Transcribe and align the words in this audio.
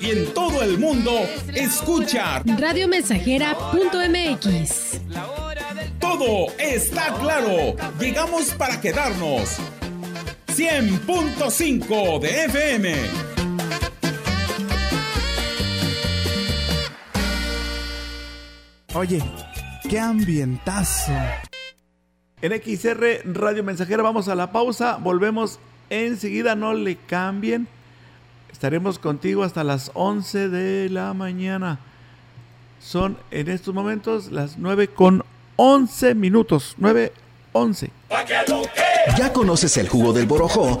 Y 0.00 0.10
en 0.10 0.32
todo 0.32 0.62
el 0.62 0.78
mundo, 0.78 1.12
escucha 1.54 2.42
radiomensajera.mx. 2.44 5.00
Todo 6.00 6.46
está 6.58 7.14
claro. 7.20 7.76
Llegamos 7.98 8.54
para 8.54 8.80
quedarnos. 8.80 9.58
100.5 10.48 12.20
de 12.20 12.44
FM. 12.44 12.94
Oye, 18.94 19.22
qué 19.88 20.00
ambientazo. 20.00 21.12
En 22.42 22.52
XR 22.52 23.22
Radio 23.24 23.62
Mensajera 23.62 24.02
vamos 24.02 24.28
a 24.28 24.34
la 24.34 24.50
pausa, 24.50 24.96
volvemos 24.96 25.60
enseguida, 25.90 26.56
no 26.56 26.72
le 26.72 26.96
cambien. 26.96 27.68
Estaremos 28.52 28.98
contigo 28.98 29.42
hasta 29.42 29.64
las 29.64 29.90
11 29.94 30.48
de 30.48 30.88
la 30.90 31.14
mañana. 31.14 31.78
Son 32.80 33.18
en 33.30 33.48
estos 33.48 33.74
momentos 33.74 34.30
las 34.30 34.58
9 34.58 34.88
con 34.88 35.24
11 35.56 36.14
minutos. 36.14 36.74
9, 36.78 37.12
11. 37.52 37.90
¿Ya 39.18 39.32
conoces 39.32 39.76
el 39.76 39.88
jugo 39.88 40.12
del 40.12 40.26
Borojó? 40.26 40.80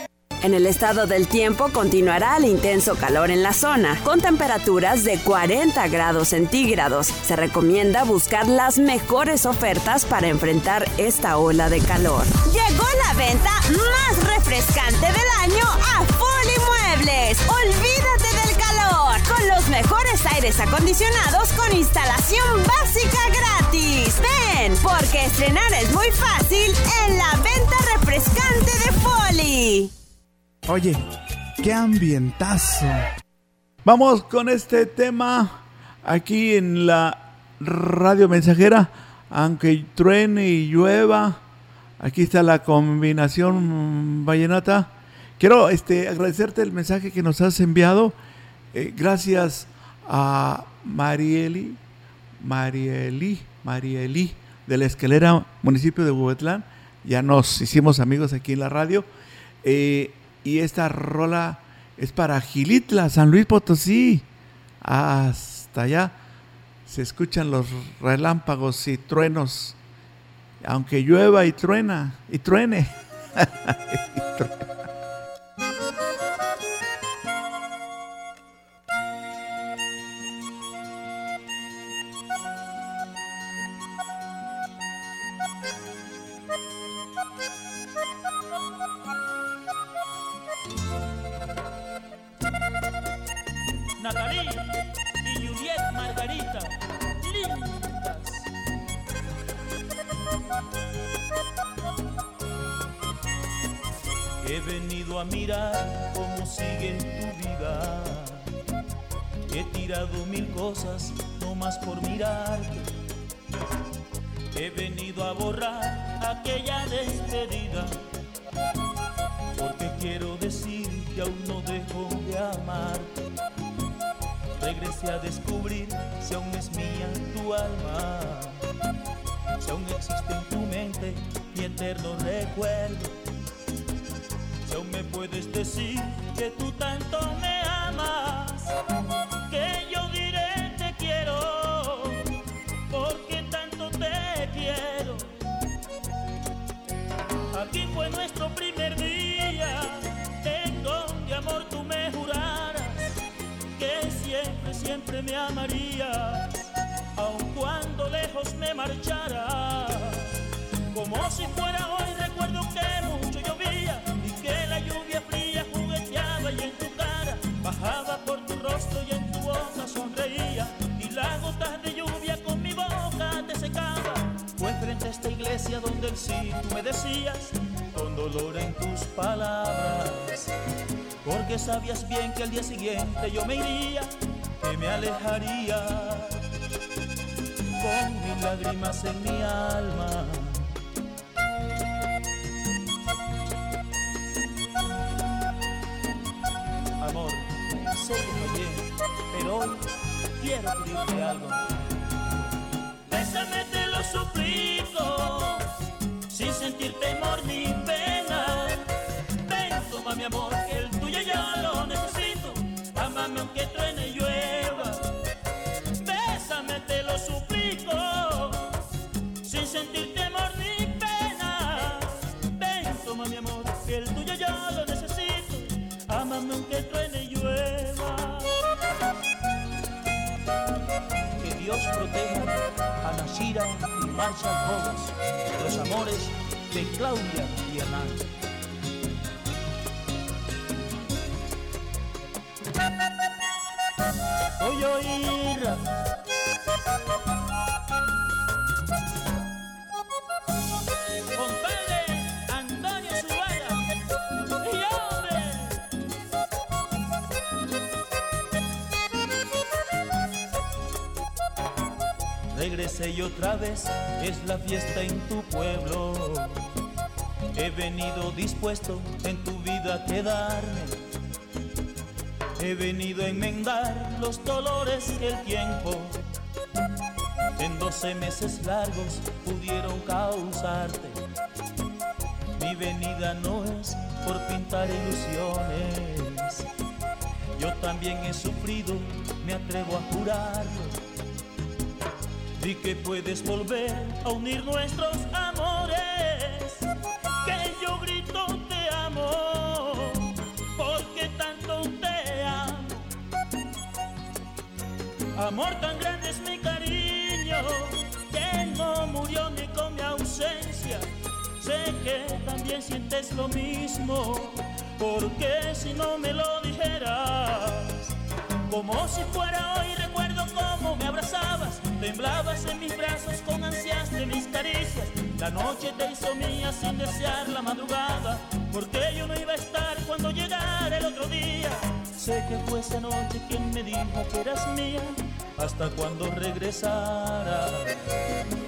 En 0.43 0.55
el 0.55 0.65
estado 0.65 1.05
del 1.05 1.27
tiempo 1.27 1.69
continuará 1.71 2.37
el 2.37 2.45
intenso 2.45 2.95
calor 2.95 3.29
en 3.29 3.43
la 3.43 3.53
zona, 3.53 3.99
con 4.03 4.21
temperaturas 4.21 5.03
de 5.03 5.19
40 5.19 5.87
grados 5.89 6.29
centígrados. 6.29 7.07
Se 7.07 7.35
recomienda 7.35 8.05
buscar 8.05 8.47
las 8.47 8.79
mejores 8.79 9.45
ofertas 9.45 10.03
para 10.05 10.29
enfrentar 10.29 10.89
esta 10.97 11.37
ola 11.37 11.69
de 11.69 11.79
calor. 11.81 12.25
Llegó 12.51 12.85
la 13.05 13.13
venta 13.13 13.51
más 13.51 14.35
refrescante 14.35 15.05
del 15.05 15.29
año 15.41 15.63
a 15.63 16.03
Foli 16.05 16.95
Muebles. 16.97 17.37
Olvídate 17.47 18.47
del 18.47 18.57
calor, 18.57 19.21
con 19.27 19.47
los 19.47 19.69
mejores 19.69 20.25
aires 20.25 20.59
acondicionados 20.59 21.49
con 21.53 21.71
instalación 21.77 22.63
básica 22.65 23.19
gratis. 23.29 24.15
Ven, 24.19 24.73
porque 24.81 25.23
estrenar 25.23 25.71
es 25.73 25.93
muy 25.93 26.09
fácil 26.09 26.73
en 27.05 27.17
la 27.19 27.31
venta 27.43 27.75
refrescante 27.95 28.71
de 28.71 28.91
Foli. 29.01 30.00
Oye, 30.67 30.95
qué 31.63 31.73
ambientazo. 31.73 32.85
Vamos 33.83 34.23
con 34.23 34.47
este 34.47 34.85
tema 34.85 35.51
aquí 36.03 36.53
en 36.55 36.85
la 36.85 37.17
radio 37.59 38.29
mensajera. 38.29 38.89
Aunque 39.31 39.85
truene 39.95 40.47
y 40.47 40.67
llueva, 40.67 41.39
aquí 41.99 42.21
está 42.21 42.43
la 42.43 42.63
combinación 42.63 44.23
vallenata. 44.23 44.89
Quiero 45.39 45.69
este, 45.69 46.07
agradecerte 46.07 46.61
el 46.61 46.71
mensaje 46.71 47.11
que 47.11 47.23
nos 47.23 47.41
has 47.41 47.59
enviado. 47.59 48.13
Eh, 48.75 48.93
gracias 48.95 49.65
a 50.07 50.65
Marieli, 50.85 51.75
Marieli, 52.43 53.39
Marieli 53.63 54.31
de 54.67 54.77
la 54.77 54.85
Escalera, 54.85 55.43
municipio 55.63 56.05
de 56.05 56.11
Huetlán. 56.11 56.63
Ya 57.03 57.23
nos 57.23 57.61
hicimos 57.61 57.99
amigos 57.99 58.31
aquí 58.31 58.53
en 58.53 58.59
la 58.59 58.69
radio. 58.69 59.03
Eh, 59.63 60.11
y 60.43 60.59
esta 60.59 60.89
rola 60.89 61.59
es 61.97 62.11
para 62.11 62.39
Gilitla, 62.41 63.09
San 63.09 63.29
Luis 63.31 63.45
Potosí. 63.45 64.21
Hasta 64.81 65.83
allá 65.83 66.11
se 66.85 67.01
escuchan 67.01 67.51
los 67.51 67.67
relámpagos 68.01 68.87
y 68.87 68.97
truenos. 68.97 69.75
Aunque 70.65 71.03
llueva 71.03 71.45
y 71.45 71.51
truena, 71.51 72.15
y 72.29 72.39
truene. 72.39 72.87
y 73.35 74.37
truene. 74.37 74.80
María, 155.55 156.49
aun 157.17 157.43
cuando 157.55 158.09
lejos 158.09 158.53
me 158.55 158.73
marchara. 158.73 159.85
Como 160.93 161.29
si 161.29 161.45
fuera 161.47 161.87
hoy, 161.93 162.13
recuerdo 162.19 162.61
que 162.73 163.25
mucho 163.25 163.39
llovía 163.39 164.01
y 164.25 164.31
que 164.41 164.67
la 164.67 164.79
lluvia 164.79 165.21
fría 165.29 165.65
jugueteaba 165.73 166.51
y 166.51 166.61
en 166.61 166.71
tu 166.71 166.95
cara 166.95 167.37
bajaba 167.63 168.17
por 168.25 168.45
tu 168.45 168.55
rostro 168.55 168.99
y 169.09 169.13
en 169.13 169.31
tu 169.31 169.39
boca 169.39 169.87
sonreía. 169.87 170.67
Y 170.99 171.09
las 171.09 171.41
gotas 171.41 171.81
de 171.83 171.93
lluvia 171.95 172.41
con 172.43 172.61
mi 172.61 172.73
boca 172.73 173.43
te 173.47 173.55
secaba. 173.55 174.13
Fue 174.57 174.73
frente 174.75 175.07
a 175.07 175.09
esta 175.09 175.29
iglesia 175.29 175.79
donde 175.79 176.09
el 176.09 176.17
sí 176.17 176.51
tú 176.61 176.75
me 176.75 176.81
decías 176.81 177.51
con 177.95 178.15
dolor 178.15 178.57
en 178.57 178.73
tus 178.75 179.01
palabras. 179.15 180.47
Porque 181.25 181.59
sabías 181.59 182.07
bien 182.07 182.33
que 182.33 182.43
al 182.43 182.51
día 182.51 182.63
siguiente 182.63 183.31
yo 183.31 183.45
me 183.45 183.55
iría 183.55 184.01
que 184.71 184.77
me 184.77 184.87
alejaría 184.87 185.85
con 187.81 188.21
mis 188.23 188.43
lágrimas 188.43 189.03
en 189.03 189.23
mi 189.23 189.41
alma. 189.41 190.25
Amor, 197.07 197.31
sé 197.95 198.13
que 198.13 198.31
fallé, 198.39 198.67
pero 199.37 199.57
hoy 199.57 199.69
quiero 200.41 200.71
pedirte 200.83 201.23
algo. 201.23 201.47
Bésame, 203.09 203.65
te 203.71 203.87
lo 203.87 204.03
suplico, 204.03 205.57
sin 206.29 206.53
sentir 206.53 206.93
temor 206.99 207.45
ni 207.45 207.65
pena. 207.85 208.20
Dios 231.81 232.09
a 232.77 233.11
Nashira 233.17 233.65
y 234.03 234.05
Marshall 234.05 234.55
Rojas, 234.69 235.13
los 235.63 235.77
amores 235.79 236.29
de 236.73 236.83
Claudia 236.95 237.45
y 237.73 237.79
Hernán. 237.79 238.07
Voy 244.59 244.83
a 244.83 244.89
oír 244.89 245.31
Regresé 262.61 263.09
y 263.09 263.23
otra 263.23 263.55
vez 263.55 263.85
es 264.21 264.37
la 264.45 264.55
fiesta 264.59 265.01
en 265.01 265.19
tu 265.21 265.41
pueblo. 265.45 266.13
He 267.55 267.71
venido 267.71 268.29
dispuesto 268.33 269.01
en 269.23 269.43
tu 269.43 269.57
vida 269.63 269.95
a 269.95 270.05
quedarme. 270.05 270.81
He 272.61 272.75
venido 272.75 273.23
a 273.23 273.29
enmendar 273.29 274.15
los 274.19 274.45
dolores 274.45 275.05
que 275.17 275.29
el 275.29 275.41
tiempo 275.41 275.97
en 277.57 277.79
doce 277.79 278.13
meses 278.13 278.63
largos 278.63 279.21
pudieron 279.43 279.99
causarte. 280.01 281.09
Mi 282.59 282.75
venida 282.75 283.33
no 283.41 283.63
es 283.63 283.97
por 284.23 284.39
pintar 284.45 284.87
ilusiones. 284.87 286.63
Yo 287.59 287.73
también 287.81 288.23
he 288.23 288.31
sufrido, 288.35 288.93
me 289.47 289.55
atrevo 289.55 289.97
a 289.97 290.13
jurarlo. 290.13 290.90
Di 292.71 292.77
que 292.77 292.95
puedes 292.95 293.43
volver 293.43 293.91
a 294.23 294.29
unir 294.29 294.63
nuestros 294.63 295.17
amores. 295.33 296.77
Que 297.45 297.75
yo 297.83 297.99
grito 297.99 298.45
te 298.69 298.95
amo, 298.95 299.93
porque 300.77 301.29
tanto 301.37 301.81
te 301.99 302.43
amo. 302.45 302.77
Amor 305.37 305.75
tan 305.81 305.99
grande 305.99 306.29
es 306.29 306.39
mi 306.47 306.59
cariño, 306.59 307.57
que 308.31 308.65
no 308.77 309.05
murió 309.07 309.49
ni 309.49 309.67
con 309.75 309.93
mi 309.93 310.01
ausencia. 310.03 310.97
Sé 311.61 311.93
que 312.05 312.39
también 312.45 312.81
sientes 312.81 313.33
lo 313.33 313.49
mismo, 313.49 314.39
porque 314.97 315.75
si 315.75 315.91
no 315.91 316.17
me 316.17 316.31
lo 316.31 316.61
dijeras, 316.61 317.69
como 318.69 319.09
si 319.09 319.23
fuera 319.33 319.75
hoy 319.77 319.93
recuerdo 319.95 320.45
cómo 320.55 320.95
me 320.95 321.07
abrazabas, 321.07 321.80
temblabas 322.01 322.65
en 322.65 322.79
mis 322.79 322.97
brazos 322.97 323.35
con 323.45 323.63
ansias 323.63 324.11
de 324.11 324.25
mis 324.25 324.47
caricias. 324.47 325.07
La 325.39 325.51
noche 325.51 325.93
te 325.97 326.11
hizo 326.11 326.33
mía 326.35 326.73
sin 326.73 326.97
desear 326.97 327.47
la 327.49 327.61
madrugada, 327.61 328.39
porque 328.73 328.99
yo 329.15 329.27
no 329.27 329.39
iba 329.39 329.51
a 329.51 329.55
estar 329.55 329.95
cuando 330.07 330.31
llegara 330.31 330.97
el 330.97 331.05
otro 331.05 331.27
día. 331.27 331.69
Sé 332.17 332.43
que 332.49 332.57
fue 332.67 332.79
esa 332.79 332.99
noche 332.99 333.39
quien 333.47 333.69
me 333.71 333.83
dijo 333.83 334.25
que 334.31 334.41
eras 334.41 334.67
mía, 334.75 335.01
hasta 335.57 335.89
cuando 335.91 336.25
regresara. 336.31 337.67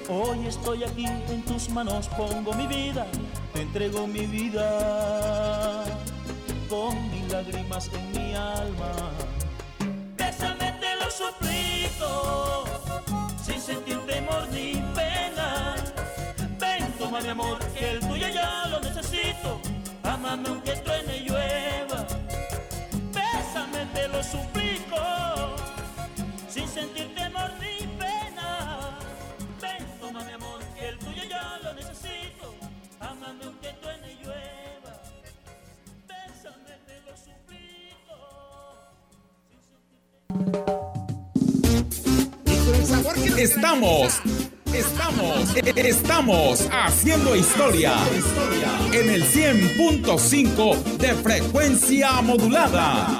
Hoy 0.10 0.46
estoy 0.48 0.84
aquí 0.84 1.06
en 1.06 1.44
tus 1.44 1.70
manos, 1.70 2.08
pongo 2.10 2.54
mi 2.54 2.68
vida, 2.68 3.08
te 3.52 3.62
entrego 3.62 4.06
mi 4.06 4.28
vida, 4.28 5.86
con 6.70 7.12
mis 7.12 7.32
lágrimas 7.32 7.90
en 7.94 8.12
mi 8.12 8.36
alma. 8.36 9.33
Estamos, 43.44 44.22
estamos, 44.74 45.54
estamos 45.76 46.70
haciendo 46.72 47.36
historia 47.36 47.92
en 48.94 49.10
el 49.10 49.22
100.5 49.26 50.98
de 50.98 51.14
frecuencia 51.16 52.22
modulada. 52.22 53.20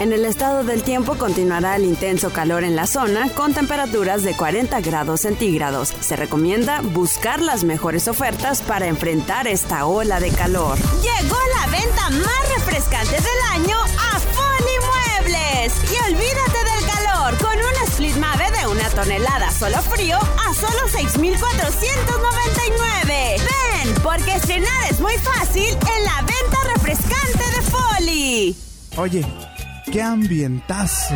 En 0.00 0.12
el 0.14 0.24
estado 0.24 0.64
del 0.64 0.82
tiempo 0.82 1.18
continuará 1.18 1.76
el 1.76 1.84
intenso 1.84 2.30
calor 2.30 2.64
en 2.64 2.74
la 2.74 2.86
zona 2.86 3.28
con 3.34 3.52
temperaturas 3.52 4.22
de 4.22 4.34
40 4.34 4.80
grados 4.80 5.20
centígrados. 5.20 5.92
Se 6.00 6.16
recomienda 6.16 6.80
buscar 6.80 7.42
las 7.42 7.64
mejores 7.64 8.08
ofertas 8.08 8.62
para 8.62 8.86
enfrentar 8.86 9.46
esta 9.46 9.84
ola 9.84 10.18
de 10.18 10.30
calor. 10.30 10.78
Llegó 11.02 11.36
la 11.54 11.66
venta 11.66 12.08
más 12.08 12.48
refrescante 12.56 13.16
del 13.16 13.42
año 13.52 13.76
a 13.78 14.18
Foli 14.18 14.78
Muebles. 15.26 15.74
Y 15.92 15.96
olvídate 16.10 16.64
del 16.64 16.82
calor 16.94 17.36
con 17.36 17.58
un 17.58 17.74
split 17.88 18.16
Mave 18.16 18.50
de 18.58 18.68
una 18.68 18.88
tonelada 18.88 19.50
solo 19.50 19.82
frío 19.82 20.16
a 20.16 20.54
solo 20.54 20.88
6,499. 20.92 23.36
Ven, 23.36 23.94
porque 24.02 24.36
estrenar 24.36 24.90
es 24.90 24.98
muy 24.98 25.18
fácil 25.18 25.68
en 25.68 26.04
la 26.04 26.22
venta 26.22 26.56
refrescante 26.74 27.44
de 27.54 27.60
Foli. 27.70 28.56
Oye, 28.96 29.26
qué 29.90 30.02
ambientazo. 30.02 31.14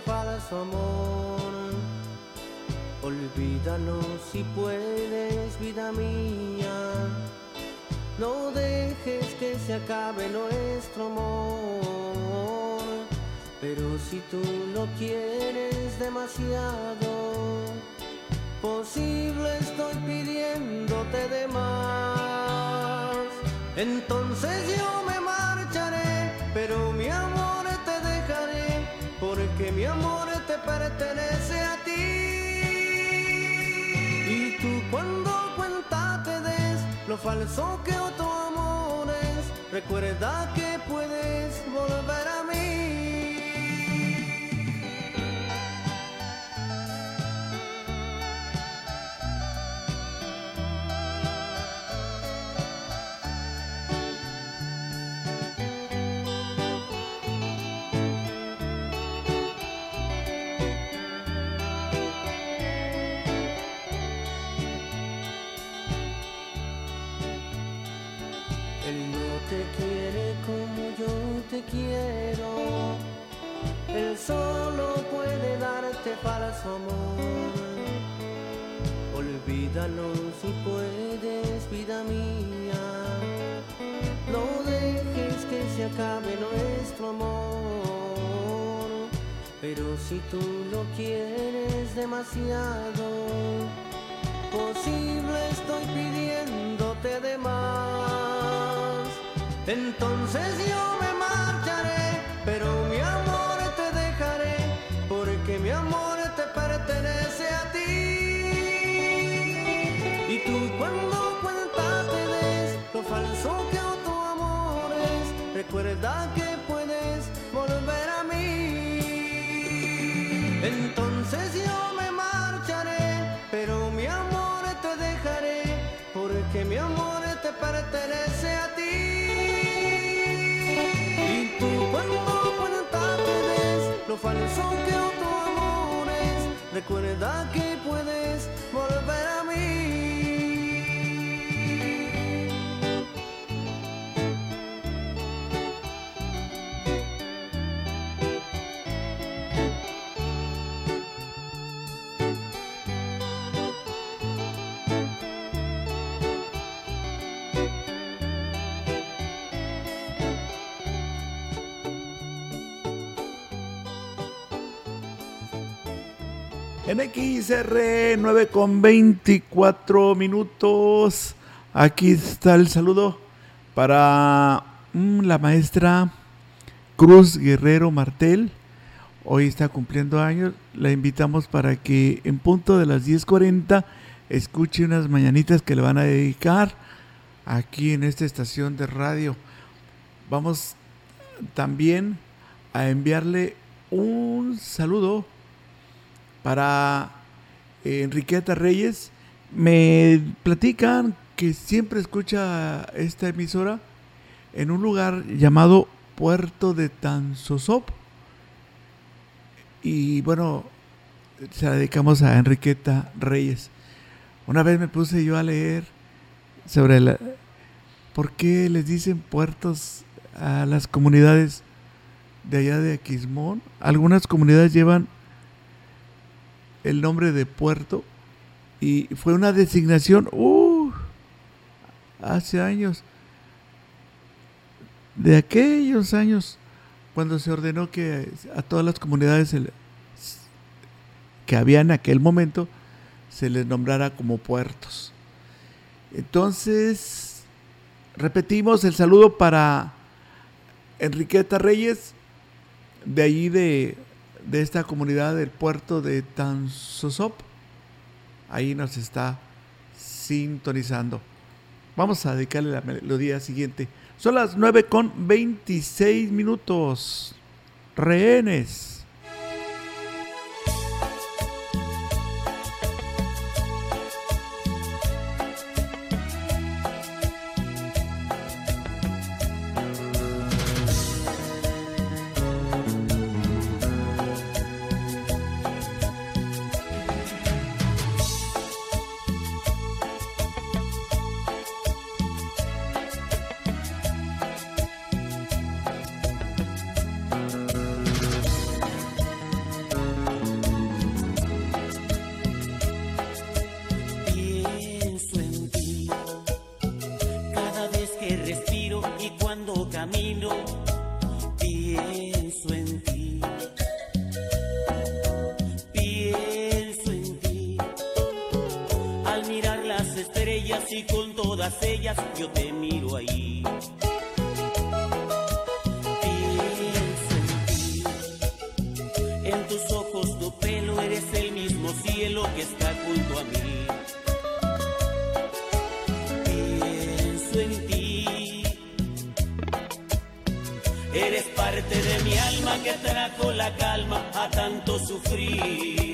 Falso 0.00 0.60
amor. 0.60 1.52
Olvídalo 3.02 4.00
si 4.30 4.42
puedes, 4.54 5.58
vida 5.60 5.92
mía. 5.92 6.76
No 8.18 8.50
dejes 8.52 9.34
que 9.34 9.56
se 9.66 9.74
acabe 9.74 10.28
nuestro 10.28 11.06
amor. 11.06 12.82
Pero 13.60 13.98
si 13.98 14.20
tú 14.30 14.42
lo 14.74 14.86
quieres 14.98 15.98
demasiado, 15.98 17.62
posible 18.62 19.58
estoy 19.58 19.94
pidiéndote 20.06 21.28
de 21.28 21.46
más. 21.48 23.16
Entonces 23.76 24.76
yo 24.76 25.03
pertenece 30.64 31.60
a 31.60 31.76
ti. 31.84 32.04
Y 34.36 34.56
tú 34.60 34.82
cuando 34.90 35.30
cuenta 35.56 36.22
te 36.24 36.40
des 36.40 36.80
lo 37.08 37.16
falso 37.16 37.80
que 37.84 37.96
otro 37.96 38.32
amor 38.32 39.08
es, 39.08 39.72
recuerda 39.72 40.52
que 40.54 40.78
puedes 40.88 41.62
volver 41.72 42.28
a 42.28 42.42
quiero. 71.62 72.96
Él 73.88 74.18
solo 74.18 74.94
puede 75.12 75.58
darte 75.58 76.16
falso 76.22 76.76
amor. 76.76 77.54
Olvídalo 79.16 80.12
si 80.40 80.48
puedes, 80.64 81.70
vida 81.70 82.02
mía. 82.04 82.82
No 84.32 84.44
dejes 84.68 85.44
que 85.46 85.62
se 85.76 85.84
acabe 85.84 86.36
nuestro 86.36 87.10
amor. 87.10 87.74
Pero 89.60 89.96
si 90.08 90.18
tú 90.30 90.40
lo 90.70 90.84
quieres 90.96 91.94
demasiado, 91.94 93.06
posible 94.52 95.48
estoy 95.50 95.84
pidiéndote 95.94 97.20
de 97.20 97.38
más. 97.38 99.08
Entonces 99.66 100.68
yo 100.68 101.03
pero 102.44 102.66
mi 102.90 103.00
amor 103.00 103.58
te 103.76 103.90
dejaré, 103.98 104.56
porque 105.08 105.58
mi 105.58 105.70
amor 105.70 106.18
te 106.36 106.42
pertenece 106.60 107.48
a 107.48 107.72
ti. 107.72 107.90
Y 110.34 110.38
tú 110.46 110.58
cuando 110.78 111.38
cuenta 111.42 112.04
te 112.12 112.26
des 112.34 112.78
lo 112.92 113.02
falso 113.02 113.50
que 113.70 113.78
tu 114.04 114.14
amor 114.34 114.92
es, 114.92 115.54
recuerda 115.54 116.30
que 116.34 116.46
puedes 116.68 117.20
volver 117.52 118.08
a 118.18 118.24
mí. 118.24 119.00
Entonces 120.62 121.64
yo 121.64 121.78
me 121.98 122.10
marcharé, 122.10 123.38
pero 123.50 123.90
mi 123.90 124.06
amor 124.06 124.64
te 124.82 124.96
dejaré, 124.96 125.62
porque 126.12 126.64
mi 126.64 126.76
amor 126.76 127.22
te 127.42 127.52
pertenece 127.52 128.23
falso 134.24 134.70
que 134.86 134.92
tu 135.20 135.28
amor 135.50 136.08
es, 136.08 136.72
recuerda 136.72 137.46
que 137.52 137.76
puedes 137.86 138.48
volver 138.72 139.26
a 139.38 139.44
En 166.96 167.10
XR 167.10 168.16
9 168.18 168.46
con 168.46 168.80
24 168.80 170.14
minutos. 170.14 171.34
Aquí 171.72 172.12
está 172.12 172.54
el 172.54 172.68
saludo 172.68 173.18
para 173.74 174.62
mm, 174.92 175.22
la 175.22 175.38
maestra 175.38 176.12
Cruz 176.94 177.36
Guerrero 177.36 177.90
Martel. 177.90 178.52
Hoy 179.24 179.48
está 179.48 179.68
cumpliendo 179.68 180.22
años. 180.22 180.54
La 180.72 180.92
invitamos 180.92 181.48
para 181.48 181.74
que 181.74 182.20
en 182.22 182.38
punto 182.38 182.78
de 182.78 182.86
las 182.86 183.04
10.40 183.08 183.84
escuche 184.28 184.84
unas 184.84 185.08
mañanitas 185.08 185.62
que 185.62 185.74
le 185.74 185.82
van 185.82 185.98
a 185.98 186.04
dedicar 186.04 186.76
aquí 187.44 187.90
en 187.90 188.04
esta 188.04 188.24
estación 188.24 188.76
de 188.76 188.86
radio. 188.86 189.34
Vamos 190.30 190.76
también 191.54 192.18
a 192.72 192.88
enviarle 192.88 193.56
un 193.90 194.58
saludo 194.60 195.33
para 196.44 197.10
eh, 197.84 198.02
Enriqueta 198.02 198.54
Reyes. 198.54 199.10
Me 199.50 200.20
platican 200.44 201.16
que 201.34 201.54
siempre 201.54 201.98
escucha 201.98 202.84
esta 202.94 203.28
emisora 203.28 203.80
en 204.52 204.70
un 204.70 204.82
lugar 204.82 205.24
llamado 205.26 205.88
Puerto 206.14 206.74
de 206.74 206.90
Tanzosop. 206.90 207.88
Y 209.82 210.20
bueno, 210.20 210.64
se 211.50 211.64
la 211.64 211.72
dedicamos 211.72 212.22
a 212.22 212.38
Enriqueta 212.38 213.10
Reyes. 213.18 213.70
Una 214.46 214.62
vez 214.62 214.78
me 214.78 214.86
puse 214.88 215.24
yo 215.24 215.36
a 215.38 215.42
leer 215.42 215.84
sobre 216.66 217.16
por 218.14 218.32
qué 218.32 218.68
les 218.68 218.86
dicen 218.86 219.18
puertos 219.18 220.04
a 220.38 220.66
las 220.66 220.86
comunidades 220.86 221.62
de 222.44 222.58
allá 222.58 222.78
de 222.78 222.94
Aquismón. 222.94 223.62
Algunas 223.80 224.26
comunidades 224.26 224.74
llevan 224.74 225.08
el 226.84 227.00
nombre 227.00 227.32
de 227.32 227.46
puerto 227.46 228.04
y 228.80 229.08
fue 229.16 229.34
una 229.34 229.52
designación 229.52 230.28
uh, 230.32 230.92
hace 232.22 232.60
años, 232.60 233.02
de 235.16 235.36
aquellos 235.36 236.12
años, 236.12 236.58
cuando 237.14 237.38
se 237.38 237.50
ordenó 237.50 237.90
que 237.90 238.28
a 238.54 238.62
todas 238.62 238.84
las 238.84 238.98
comunidades 238.98 239.54
que 241.46 241.56
había 241.56 241.80
en 241.80 241.92
aquel 241.92 242.20
momento 242.20 242.68
se 243.30 243.48
les 243.50 243.66
nombrara 243.66 244.10
como 244.10 244.38
puertos. 244.38 245.12
Entonces, 246.12 247.44
repetimos 248.16 248.84
el 248.84 248.94
saludo 248.94 249.38
para 249.38 249.92
Enriqueta 250.98 251.58
Reyes 251.58 252.14
de 253.04 253.22
allí 253.22 253.48
de, 253.48 253.96
de 254.46 254.62
esta 254.62 254.84
comunidad 254.84 255.34
del 255.36 255.50
puerto 255.50 256.00
de 256.02 256.22
Tansosop. 256.22 257.32
Ahí 258.48 258.74
nos 258.74 258.96
está 258.96 259.38
sintonizando. 259.96 261.20
Vamos 261.96 262.26
a 262.26 262.34
dedicarle 262.34 262.72
la 262.72 262.80
melodía 262.80 263.40
siguiente. 263.40 263.88
Son 264.18 264.34
las 264.34 264.56
9 264.56 264.84
con 264.84 265.26
26 265.26 266.30
minutos. 266.30 267.34
Rehenes. 267.96 268.93
y 320.94 321.02
con 321.02 321.34
todas 321.34 321.82
ellas 321.82 322.16
yo 322.38 322.48
te 322.50 322.72
miro 322.72 323.16
ahí. 323.16 323.64
Pienso 326.22 327.34
en 327.36 327.66
ti, 327.66 328.04
en 329.44 329.66
tus 329.66 329.90
ojos, 329.90 330.38
tu 330.38 330.52
pelo, 330.58 331.00
eres 331.00 331.24
el 331.34 331.50
mismo 331.52 331.88
cielo 332.04 332.46
que 332.54 332.62
está 332.62 332.94
junto 333.04 333.38
a 333.40 333.44
mí. 333.44 333.86
Pienso 336.44 337.60
en 337.60 337.86
ti, 337.86 338.62
eres 341.12 341.44
parte 341.56 342.02
de 342.02 342.22
mi 342.22 342.38
alma 342.38 342.78
que 342.84 342.92
trajo 342.92 343.50
la 343.52 343.76
calma 343.76 344.30
a 344.34 344.48
tanto 344.50 344.98
sufrir. 345.00 346.13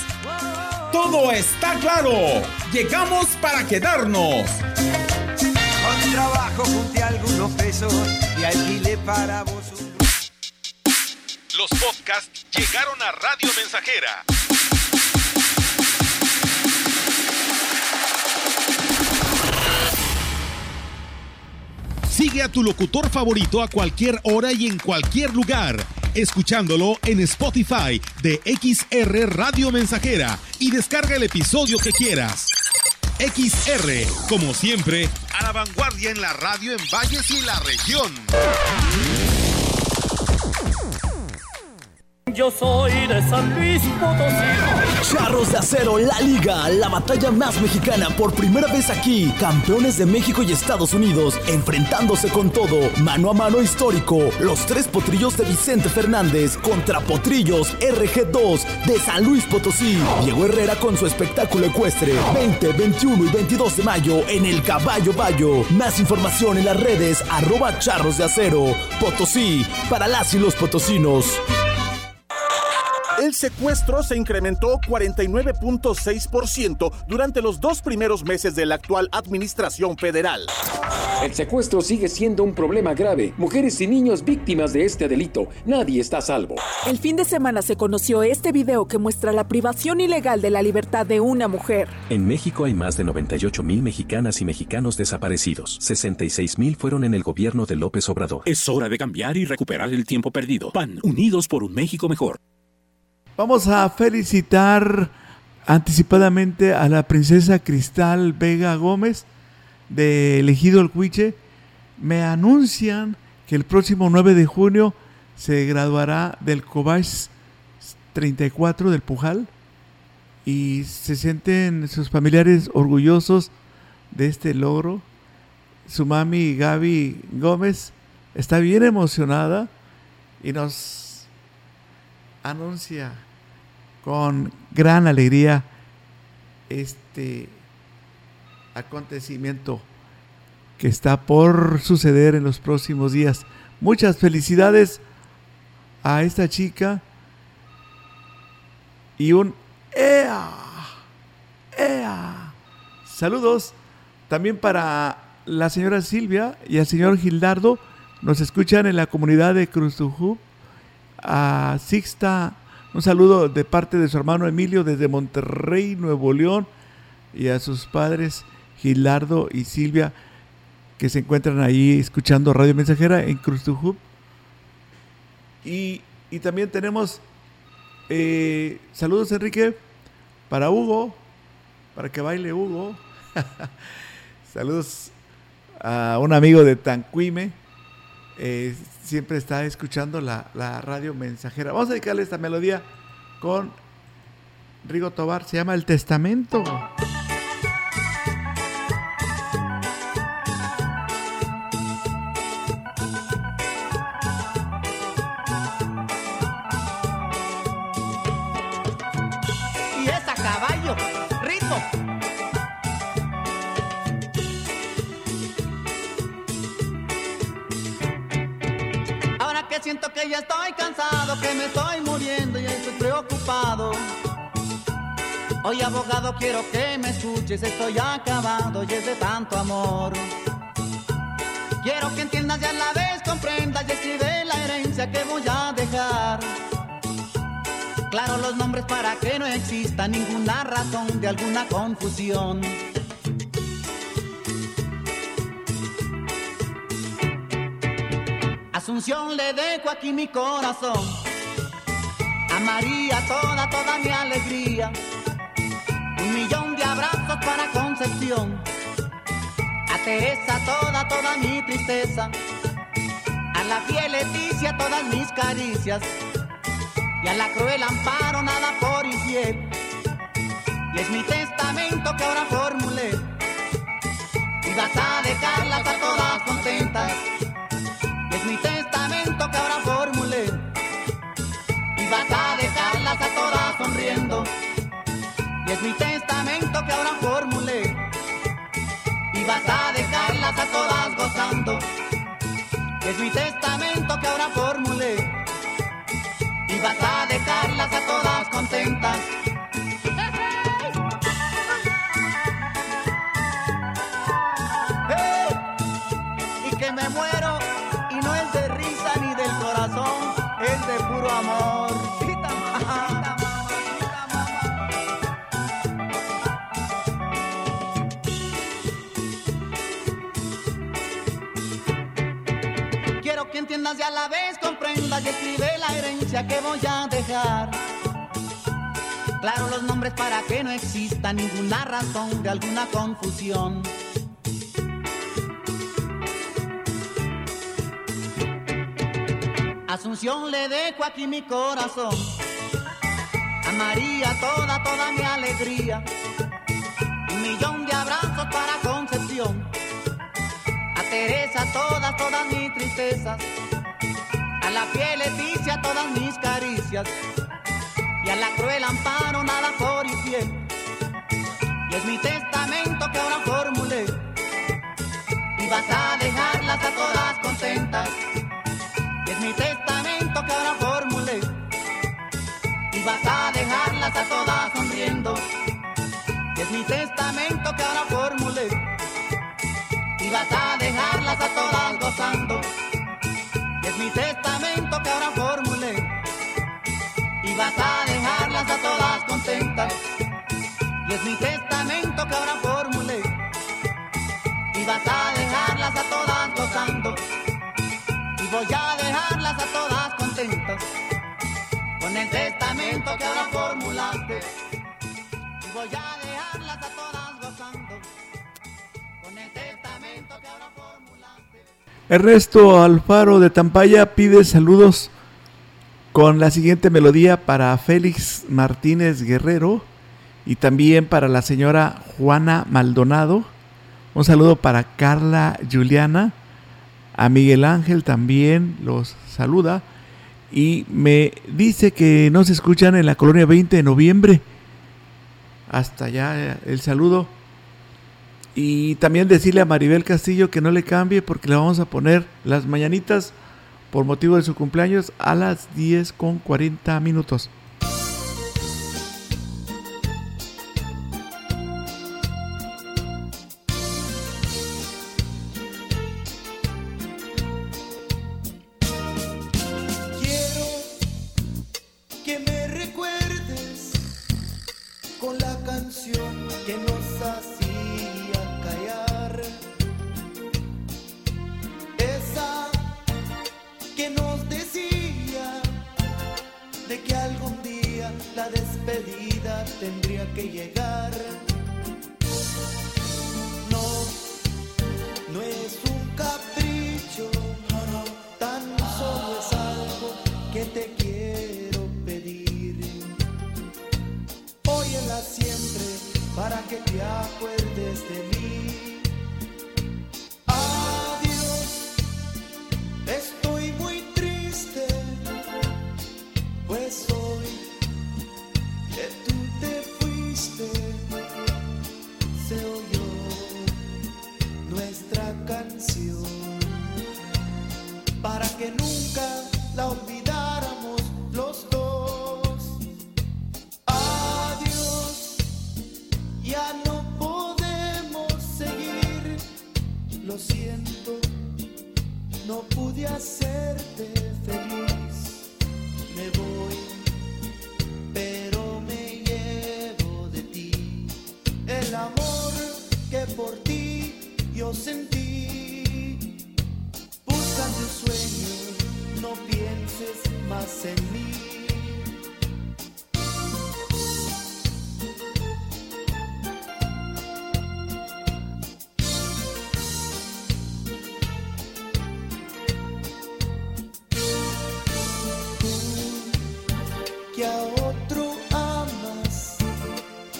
Todo 0.91 1.31
está 1.31 1.75
claro. 1.79 2.11
Llegamos 2.71 3.27
para 3.41 3.65
quedarnos. 3.65 4.49
Con 5.83 6.11
trabajo 6.11 6.63
junté 6.65 7.01
algunos 7.01 7.51
pesos 7.53 7.93
y 8.39 8.43
alquilé 8.43 8.97
para 8.97 9.43
vos 9.43 9.63
Los 11.57 11.69
podcasts 11.79 12.45
llegaron 12.55 13.01
a 13.01 13.11
Radio 13.11 13.49
Mensajera 13.57 14.23
Sigue 22.09 22.43
a 22.43 22.49
tu 22.49 22.61
locutor 22.61 23.09
favorito 23.09 23.63
a 23.63 23.67
cualquier 23.67 24.19
hora 24.23 24.51
y 24.51 24.67
en 24.67 24.77
cualquier 24.77 25.33
lugar, 25.33 25.75
escuchándolo 26.15 26.97
en 27.05 27.19
Spotify 27.21 28.01
de 28.21 28.41
XR 28.45 29.35
Radio 29.35 29.71
Mensajera 29.71 30.37
y 30.59 30.71
descarga 30.71 31.15
el 31.15 31.23
episodio 31.23 31.77
que 31.77 31.91
quieras. 31.91 32.47
XR, 33.19 33.89
como 34.27 34.53
siempre, 34.53 35.07
a 35.39 35.43
la 35.43 35.51
vanguardia 35.51 36.11
en 36.11 36.21
la 36.21 36.33
radio 36.33 36.71
en 36.71 36.79
Valles 36.91 37.29
y 37.29 37.41
la 37.41 37.59
región. 37.59 38.11
Yo 42.33 42.49
soy 42.49 42.91
de 43.07 43.21
San 43.29 43.53
Luis 43.55 43.81
Potosí. 43.99 45.11
Charros 45.11 45.51
de 45.51 45.57
Acero, 45.57 45.97
la 45.97 46.19
liga, 46.21 46.69
la 46.69 46.87
batalla 46.87 47.29
más 47.31 47.59
mexicana 47.59 48.09
por 48.11 48.33
primera 48.33 48.67
vez 48.71 48.89
aquí. 48.89 49.33
Campeones 49.39 49.97
de 49.97 50.05
México 50.05 50.41
y 50.41 50.51
Estados 50.51 50.93
Unidos, 50.93 51.37
enfrentándose 51.47 52.29
con 52.29 52.49
todo, 52.49 52.89
mano 52.99 53.31
a 53.31 53.33
mano 53.33 53.61
histórico. 53.61 54.19
Los 54.39 54.65
tres 54.65 54.87
potrillos 54.87 55.35
de 55.35 55.45
Vicente 55.45 55.89
Fernández 55.89 56.57
contra 56.57 57.01
potrillos 57.01 57.77
RG2 57.79 58.85
de 58.85 58.99
San 58.99 59.25
Luis 59.25 59.43
Potosí. 59.45 59.97
Diego 60.23 60.45
Herrera 60.45 60.75
con 60.75 60.97
su 60.97 61.07
espectáculo 61.07 61.65
ecuestre. 61.65 62.13
20, 62.33 62.73
21 62.73 63.25
y 63.25 63.29
22 63.29 63.77
de 63.77 63.83
mayo 63.83 64.27
en 64.29 64.45
el 64.45 64.63
Caballo 64.63 65.11
Bayo. 65.13 65.65
Más 65.71 65.99
información 65.99 66.57
en 66.57 66.65
las 66.65 66.79
redes 66.79 67.23
arroba 67.29 67.77
charros 67.79 68.17
de 68.17 68.23
acero. 68.23 68.75
Potosí, 68.99 69.65
para 69.89 70.07
las 70.07 70.33
y 70.33 70.39
los 70.39 70.55
potosinos. 70.55 71.25
El 73.21 73.33
secuestro 73.35 74.01
se 74.01 74.17
incrementó 74.17 74.79
49.6% 74.79 76.91
durante 77.07 77.43
los 77.43 77.59
dos 77.59 77.83
primeros 77.83 78.25
meses 78.25 78.55
de 78.55 78.65
la 78.65 78.73
actual 78.73 79.09
administración 79.11 79.95
federal. 79.95 80.47
El 81.23 81.35
secuestro 81.35 81.81
sigue 81.81 82.09
siendo 82.09 82.43
un 82.43 82.55
problema 82.55 82.95
grave. 82.95 83.35
Mujeres 83.37 83.79
y 83.79 83.85
niños 83.85 84.25
víctimas 84.25 84.73
de 84.73 84.85
este 84.85 85.07
delito. 85.07 85.49
Nadie 85.67 86.01
está 86.01 86.17
a 86.17 86.21
salvo. 86.21 86.55
El 86.87 86.97
fin 86.97 87.15
de 87.15 87.23
semana 87.23 87.61
se 87.61 87.75
conoció 87.75 88.23
este 88.23 88.51
video 88.51 88.87
que 88.87 88.97
muestra 88.97 89.31
la 89.31 89.47
privación 89.47 90.01
ilegal 90.01 90.41
de 90.41 90.49
la 90.49 90.63
libertad 90.63 91.05
de 91.05 91.19
una 91.19 91.47
mujer. 91.47 91.89
En 92.09 92.25
México 92.25 92.65
hay 92.65 92.73
más 92.73 92.97
de 92.97 93.03
98 93.03 93.61
mil 93.61 93.83
mexicanas 93.83 94.41
y 94.41 94.45
mexicanos 94.45 94.97
desaparecidos. 94.97 95.77
66 95.79 96.57
mil 96.57 96.75
fueron 96.75 97.03
en 97.03 97.13
el 97.13 97.21
gobierno 97.21 97.67
de 97.67 97.75
López 97.75 98.09
Obrador. 98.09 98.41
Es 98.45 98.67
hora 98.67 98.89
de 98.89 98.97
cambiar 98.97 99.37
y 99.37 99.45
recuperar 99.45 99.93
el 99.93 100.07
tiempo 100.07 100.31
perdido. 100.31 100.71
PAN, 100.71 100.99
unidos 101.03 101.47
por 101.47 101.63
un 101.63 101.75
México 101.75 102.09
mejor. 102.09 102.39
Vamos 103.41 103.67
a 103.67 103.89
felicitar 103.89 105.09
anticipadamente 105.65 106.75
a 106.75 106.87
la 106.87 107.01
princesa 107.01 107.57
Cristal 107.57 108.33
Vega 108.33 108.75
Gómez 108.75 109.25
de 109.89 110.39
Elegido 110.39 110.79
el 110.79 110.91
Cuiche. 110.91 111.33
Me 111.99 112.21
anuncian 112.21 113.15
que 113.47 113.55
el 113.55 113.63
próximo 113.63 114.11
9 114.11 114.35
de 114.35 114.45
junio 114.45 114.93
se 115.35 115.65
graduará 115.65 116.37
del 116.41 116.63
Cobach 116.63 117.29
34 118.13 118.91
del 118.91 119.01
Pujal 119.01 119.47
y 120.45 120.83
se 120.83 121.15
sienten 121.15 121.87
sus 121.87 122.11
familiares 122.11 122.69
orgullosos 122.75 123.49
de 124.11 124.27
este 124.27 124.53
logro. 124.53 125.01
Su 125.87 126.05
mami 126.05 126.57
Gaby 126.57 127.21
Gómez 127.31 127.91
está 128.35 128.59
bien 128.59 128.83
emocionada 128.83 129.67
y 130.43 130.53
nos 130.53 131.25
anuncia 132.43 133.13
con 134.03 134.51
gran 134.71 135.07
alegría 135.07 135.63
este 136.69 137.49
acontecimiento 138.73 139.81
que 140.77 140.87
está 140.87 141.21
por 141.21 141.79
suceder 141.81 142.35
en 142.35 142.43
los 142.43 142.59
próximos 142.59 143.11
días. 143.11 143.45
Muchas 143.79 144.17
felicidades 144.17 145.01
a 146.03 146.23
esta 146.23 146.49
chica 146.49 147.01
y 149.17 149.33
un 149.33 149.53
¡Ea! 149.93 150.49
¡Ea! 151.77 152.53
Saludos 153.05 153.73
también 154.29 154.57
para 154.57 155.17
la 155.45 155.69
señora 155.69 156.01
Silvia 156.01 156.57
y 156.67 156.77
al 156.79 156.87
señor 156.87 157.17
Gildardo. 157.17 157.77
Nos 158.21 158.39
escuchan 158.39 158.85
en 158.85 158.95
la 158.95 159.07
comunidad 159.07 159.53
de 159.53 159.67
Cruzujú. 159.67 160.37
A 161.23 161.77
Sixta 161.79 162.53
un 162.93 163.01
saludo 163.01 163.49
de 163.49 163.63
parte 163.63 163.97
de 163.97 164.07
su 164.07 164.17
hermano 164.17 164.47
Emilio 164.47 164.83
desde 164.83 165.07
Monterrey, 165.07 165.95
Nuevo 165.95 166.33
León, 166.33 166.67
y 167.33 167.47
a 167.47 167.59
sus 167.59 167.85
padres 167.85 168.43
Gilardo 168.77 169.47
y 169.51 169.63
Silvia, 169.63 170.13
que 170.97 171.09
se 171.09 171.19
encuentran 171.19 171.61
ahí 171.61 171.99
escuchando 171.99 172.53
Radio 172.53 172.75
Mensajera 172.75 173.23
en 173.23 173.37
Cruz 173.37 173.63
Y, 175.63 176.01
y 176.29 176.39
también 176.39 176.69
tenemos 176.69 177.21
eh, 178.13 178.77
saludos, 178.91 179.31
Enrique, 179.31 179.73
para 180.49 180.69
Hugo, 180.69 181.15
para 181.95 182.11
que 182.11 182.19
baile 182.19 182.51
Hugo. 182.51 182.93
saludos 184.53 185.11
a 185.79 186.19
un 186.19 186.33
amigo 186.33 186.65
de 186.65 186.75
Tanquime. 186.75 187.53
Eh, 188.37 188.75
siempre 189.03 189.37
está 189.37 189.65
escuchando 189.65 190.21
la, 190.21 190.51
la, 190.53 190.81
radio 190.81 191.13
mensajera. 191.13 191.71
Vamos 191.71 191.89
a 191.89 191.91
dedicarle 191.91 192.23
esta 192.23 192.37
melodía 192.37 192.81
con 193.39 193.71
Rigo 194.87 195.11
Tobar, 195.11 195.43
se 195.43 195.57
llama 195.57 195.73
El 195.73 195.85
Testamento. 195.85 196.63
Quiero 226.39 226.63
que 226.71 226.97
me 226.97 227.09
escuches, 227.09 227.61
estoy 227.61 227.97
acabado 227.99 228.83
y 228.83 228.93
es 228.93 229.05
de 229.05 229.15
tanto 229.15 229.57
amor. 229.57 230.13
Quiero 231.83 232.13
que 232.15 232.21
entiendas 232.21 232.59
y 232.61 232.65
a 232.65 232.73
la 232.73 232.93
vez 232.93 233.21
comprendas 233.23 233.85
y 233.87 233.91
escribe 233.91 234.45
la 234.45 234.63
herencia 234.63 235.11
que 235.11 235.23
voy 235.23 235.43
a 235.47 235.71
dejar. 235.73 236.39
Claro 238.09 238.37
los 238.37 238.55
nombres 238.55 238.85
para 238.85 239.15
que 239.15 239.37
no 239.39 239.45
exista 239.45 240.07
ninguna 240.07 240.63
razón 240.63 241.21
de 241.21 241.27
alguna 241.27 241.67
confusión. 241.67 242.61
Asunción 248.73 249.37
le 249.37 249.53
dejo 249.53 249.89
aquí 249.89 250.11
mi 250.11 250.27
corazón. 250.27 250.99
A 252.51 252.59
María 252.59 253.19
toda, 253.27 253.69
toda 253.69 253.97
mi 253.99 254.09
alegría. 254.09 254.91
Abrazos 256.83 257.45
para 257.45 257.67
Concepción. 257.71 258.61
A 259.89 259.97
Teresa 260.03 260.59
toda, 260.65 261.07
toda 261.07 261.37
mi 261.37 261.63
tristeza. 261.65 262.29
A 263.55 263.63
la 263.63 263.81
fiel 263.81 264.11
Leticia 264.11 264.75
todas 264.77 265.03
mis 265.05 265.31
caricias. 265.31 266.01
Y 267.23 267.27
a 267.27 267.33
la 267.33 267.49
cruel 267.53 267.83
Amparo 267.83 268.41
nada 268.41 268.73
por 268.79 269.05
infiel. 269.05 269.69
Y 270.93 270.99
es 270.99 271.09
mi 271.09 271.23
testamento 271.23 272.15
que 272.17 272.23
ahora 272.23 272.45
formulé. 272.49 273.11
Y 274.63 274.73
vas 274.73 274.91
a 274.95 275.21
dejarlas 275.21 275.87
a 275.87 275.99
todas 275.99 276.41
contentas 276.43 277.11
Y 291.41 293.07
es 293.07 293.19
mi 293.19 293.31
testamento 293.31 294.19
que 294.19 294.27
ahora 294.27 294.49
formulé. 294.49 295.15
Y 296.67 296.79
vas 296.79 296.97
a 297.01 297.25
dejarlas 297.25 297.91
a 297.91 298.05
todas 298.05 298.47
contentas. 298.49 299.17
Y 306.71 306.75
que 306.75 306.91
me 306.91 307.09
muero 307.09 307.57
no 308.23 308.35
es 308.35 308.53
de 308.53 308.67
risa 308.69 309.11
ni 309.19 309.33
del 309.33 309.51
corazón, 309.57 310.35
es 310.61 310.87
de 310.87 311.03
puro 311.05 311.31
amor. 311.31 311.70
Y 323.83 324.01
a 324.03 324.11
la 324.11 324.27
vez 324.27 324.59
comprendas 324.59 325.25
y 325.25 325.29
escribe 325.29 325.67
la 325.79 325.97
herencia 325.97 326.45
que 326.45 326.59
voy 326.61 326.79
a 326.87 327.07
dejar. 327.07 327.71
Aclaro 329.35 329.69
los 329.69 329.81
nombres 329.83 330.13
para 330.13 330.39
que 330.43 330.63
no 330.63 330.69
exista 330.69 331.33
ninguna 331.33 331.83
razón 331.85 332.43
de 332.43 332.49
alguna 332.49 332.85
confusión. 332.85 333.81
Asunción 339.87 340.51
le 340.51 340.69
dejo 340.69 341.03
aquí 341.03 341.25
mi 341.25 341.41
corazón. 341.41 342.15
A 343.67 343.71
María 343.71 344.31
toda, 344.39 344.83
toda 344.83 345.11
mi 345.11 345.23
alegría. 345.23 346.03
Un 347.31 347.41
millón 347.41 347.87
de 347.87 347.93
abrazos 347.93 348.45
para 348.45 348.73
Concepción. 348.83 349.67
A 350.95 351.01
Teresa 351.09 351.65
todas, 351.73 352.15
todas 352.15 352.45
mis 352.45 352.71
tristezas. 352.75 353.41
A 354.61 354.69
la 354.69 354.85
piel 354.93 355.19
Leticia 355.19 355.81
todas 355.81 356.09
mis 356.11 356.37
caricias. 356.37 357.05
Y 358.25 358.29
a 358.29 358.35
la 358.35 358.49
cruel 358.55 358.83
amparo 358.83 359.43
nada 359.43 359.71
por 359.77 360.05
y 360.05 360.15
fiel. 360.23 360.67
Y 361.89 361.95
es 361.95 362.05
mi 362.05 362.17
testamento 362.17 363.11
que 363.11 363.17
ahora 363.17 363.39
formulé. 363.45 364.05
Y 365.59 365.67
vas 365.67 365.85
a 365.89 366.17
dejarlas 366.17 366.83
a 366.83 366.91
todas 366.91 367.39
contentas. 367.39 368.09
Y 369.25 369.31
es 369.31 369.39
mi 369.39 369.53
testamento 369.53 370.45
que 370.45 370.53
ahora 370.53 370.73
formulé. 370.79 371.39
Y 372.93 373.03
vas 373.03 373.25
a 373.25 373.51
dejarlas 373.51 374.15
a 374.15 374.23
todas 374.23 374.50
ahora 385.11 385.31
formulé. 385.31 385.93
Y 387.43 387.55
vas 387.55 387.73
a 387.77 388.05
dejarlas 388.05 388.69
a 388.69 388.77
todas 388.77 389.23
contentas. 389.25 389.93
Y 391.09 391.13
es 391.13 391.23
mi 391.23 391.35
testamento 391.35 392.27
que 392.27 392.35
ahora 392.35 392.55
formulé. 392.61 393.19
Y 394.75 394.83
vas 394.85 395.01
a 395.05 395.39
dejarlas 395.39 395.95
a 395.95 396.03
todas 396.03 396.55
gozando. 396.55 397.15
Y 398.43 398.47
voy 398.47 398.67
a 398.73 398.95
dejarlas 399.03 399.63
a 399.63 399.65
todas 399.77 400.13
contentas. 400.15 400.83
Con 401.99 402.17
el 402.17 402.29
testamento 402.29 403.17
que 403.17 403.25
ahora 403.25 403.45
formulaste. 403.51 404.39
Y 404.71 405.71
voy 405.73 405.89
a 405.95 406.20
Ernesto 412.11 412.83
Alfaro 412.83 413.39
de 413.39 413.49
Tampaya 413.49 414.15
pide 414.15 414.43
saludos 414.43 415.09
con 416.11 416.39
la 416.39 416.51
siguiente 416.51 416.89
melodía 416.89 417.45
para 417.45 417.77
Félix 417.77 418.43
Martínez 418.49 419.21
Guerrero 419.21 419.81
y 420.45 420.57
también 420.57 421.05
para 421.05 421.29
la 421.29 421.41
señora 421.41 422.03
Juana 422.17 422.65
Maldonado. 422.69 423.45
Un 424.13 424.25
saludo 424.25 424.57
para 424.57 424.83
Carla 424.97 425.57
Juliana. 425.71 426.33
A 427.15 427.29
Miguel 427.29 427.63
Ángel 427.63 428.03
también 428.03 428.75
los 428.83 429.15
saluda. 429.29 429.81
Y 430.51 430.85
me 430.89 431.31
dice 431.47 431.91
que 431.91 432.29
nos 432.29 432.49
escuchan 432.49 432.97
en 432.97 433.05
la 433.05 433.15
colonia 433.15 433.45
20 433.45 433.77
de 433.77 433.83
noviembre. 433.83 434.41
Hasta 435.69 436.05
allá 436.05 436.59
el 436.65 436.81
saludo. 436.81 437.25
Y 438.55 438.95
también 438.95 439.27
decirle 439.27 439.61
a 439.61 439.65
Maribel 439.65 440.03
Castillo 440.03 440.51
que 440.51 440.61
no 440.61 440.71
le 440.71 440.83
cambie 440.83 441.21
porque 441.21 441.47
le 441.47 441.55
vamos 441.55 441.79
a 441.79 441.85
poner 441.85 442.25
las 442.43 442.65
mañanitas 442.65 443.33
por 443.91 444.05
motivo 444.05 444.35
de 444.35 444.41
su 444.43 444.55
cumpleaños 444.55 445.11
a 445.19 445.35
las 445.35 445.73
10 445.75 446.13
con 446.13 446.39
40 446.39 446.99
minutos. 446.99 447.49
La 478.41 478.49
despedida 478.49 479.65
tendría 479.79 480.25
que 480.33 480.43
llegar. 480.57 481.11
No, 483.73 483.85
no 485.33 485.41
es 485.41 485.71
un 485.93 486.01
capricho, 486.23 487.29
tan 488.39 488.63
solo 488.99 489.31
es 489.41 489.49
algo 489.73 490.09
que 490.53 490.63
te 490.75 490.85
quiero 490.97 491.81
pedir. 492.05 492.77
Óyela 494.65 495.19
siempre 495.21 495.85
para 496.35 496.59
que 496.69 496.77
te 496.77 496.99
acuerdes 496.99 497.50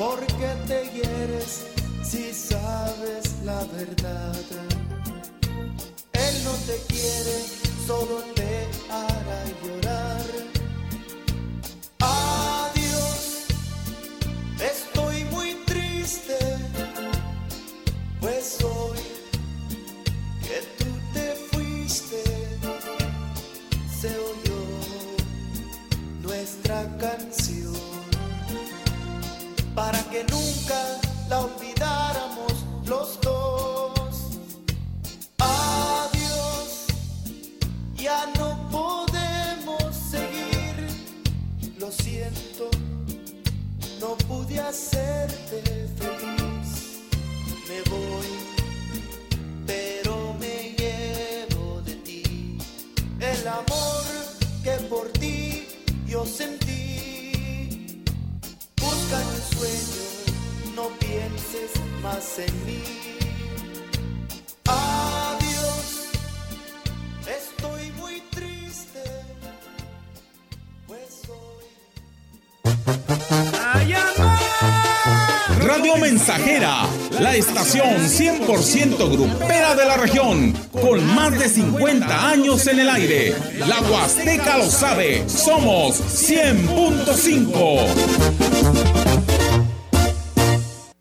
porque 0.01 0.49
te 0.67 0.89
hieres 0.95 1.63
si 2.01 2.33
sabes 2.33 3.35
la 3.45 3.63
verdad. 3.65 4.35
Él 6.13 6.43
no 6.43 6.53
te 6.67 6.77
quiere, 6.87 7.37
solo 7.85 8.17
te 8.33 8.67
hará 8.89 9.45
llorar. 9.61 9.80
Sueño, 59.61 60.01
no 60.75 60.89
pienses 60.97 61.71
más 62.01 62.39
en 62.39 62.65
mí. 62.65 62.81
Adiós, 64.65 66.09
estoy 67.27 67.91
muy 67.91 68.23
triste, 68.31 69.03
pues 70.87 71.21
soy. 71.27 71.67
Radio 75.59 75.97
Mensajera, 75.97 76.87
la 77.19 77.35
estación 77.35 78.07
100% 78.07 79.11
grupera 79.11 79.75
de 79.75 79.85
la 79.85 79.97
región, 79.97 80.53
con 80.71 81.05
más 81.15 81.37
de 81.37 81.47
50 81.47 82.29
años 82.29 82.65
en 82.67 82.79
el 82.79 82.89
aire. 82.89 83.35
La 83.67 83.79
Huasteca 83.81 84.57
lo 84.57 84.71
sabe, 84.71 85.29
somos 85.29 85.99
100.5. 85.99 88.50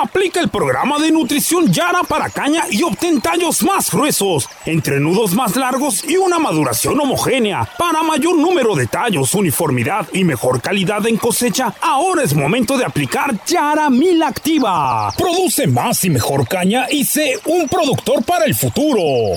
Aplica 0.00 0.40
el 0.40 0.48
programa 0.48 0.96
de 1.00 1.10
nutrición 1.10 1.72
Yara 1.72 2.04
para 2.04 2.30
caña 2.30 2.64
y 2.70 2.84
obtén 2.84 3.20
tallos 3.20 3.64
más 3.64 3.90
gruesos, 3.90 4.48
entrenudos 4.64 5.34
más 5.34 5.56
largos 5.56 6.04
y 6.04 6.16
una 6.16 6.38
maduración 6.38 7.00
homogénea. 7.00 7.68
Para 7.76 8.04
mayor 8.04 8.36
número 8.36 8.76
de 8.76 8.86
tallos, 8.86 9.34
uniformidad 9.34 10.06
y 10.12 10.22
mejor 10.22 10.60
calidad 10.60 11.04
en 11.08 11.16
cosecha, 11.16 11.74
ahora 11.80 12.22
es 12.22 12.32
momento 12.32 12.78
de 12.78 12.84
aplicar 12.84 13.44
Yara 13.44 13.90
Mil 13.90 14.22
Activa. 14.22 15.12
Produce 15.18 15.66
más 15.66 16.04
y 16.04 16.10
mejor 16.10 16.46
caña 16.46 16.86
y 16.88 17.04
sé 17.04 17.36
un 17.46 17.68
productor 17.68 18.24
para 18.24 18.44
el 18.44 18.54
futuro. 18.54 19.36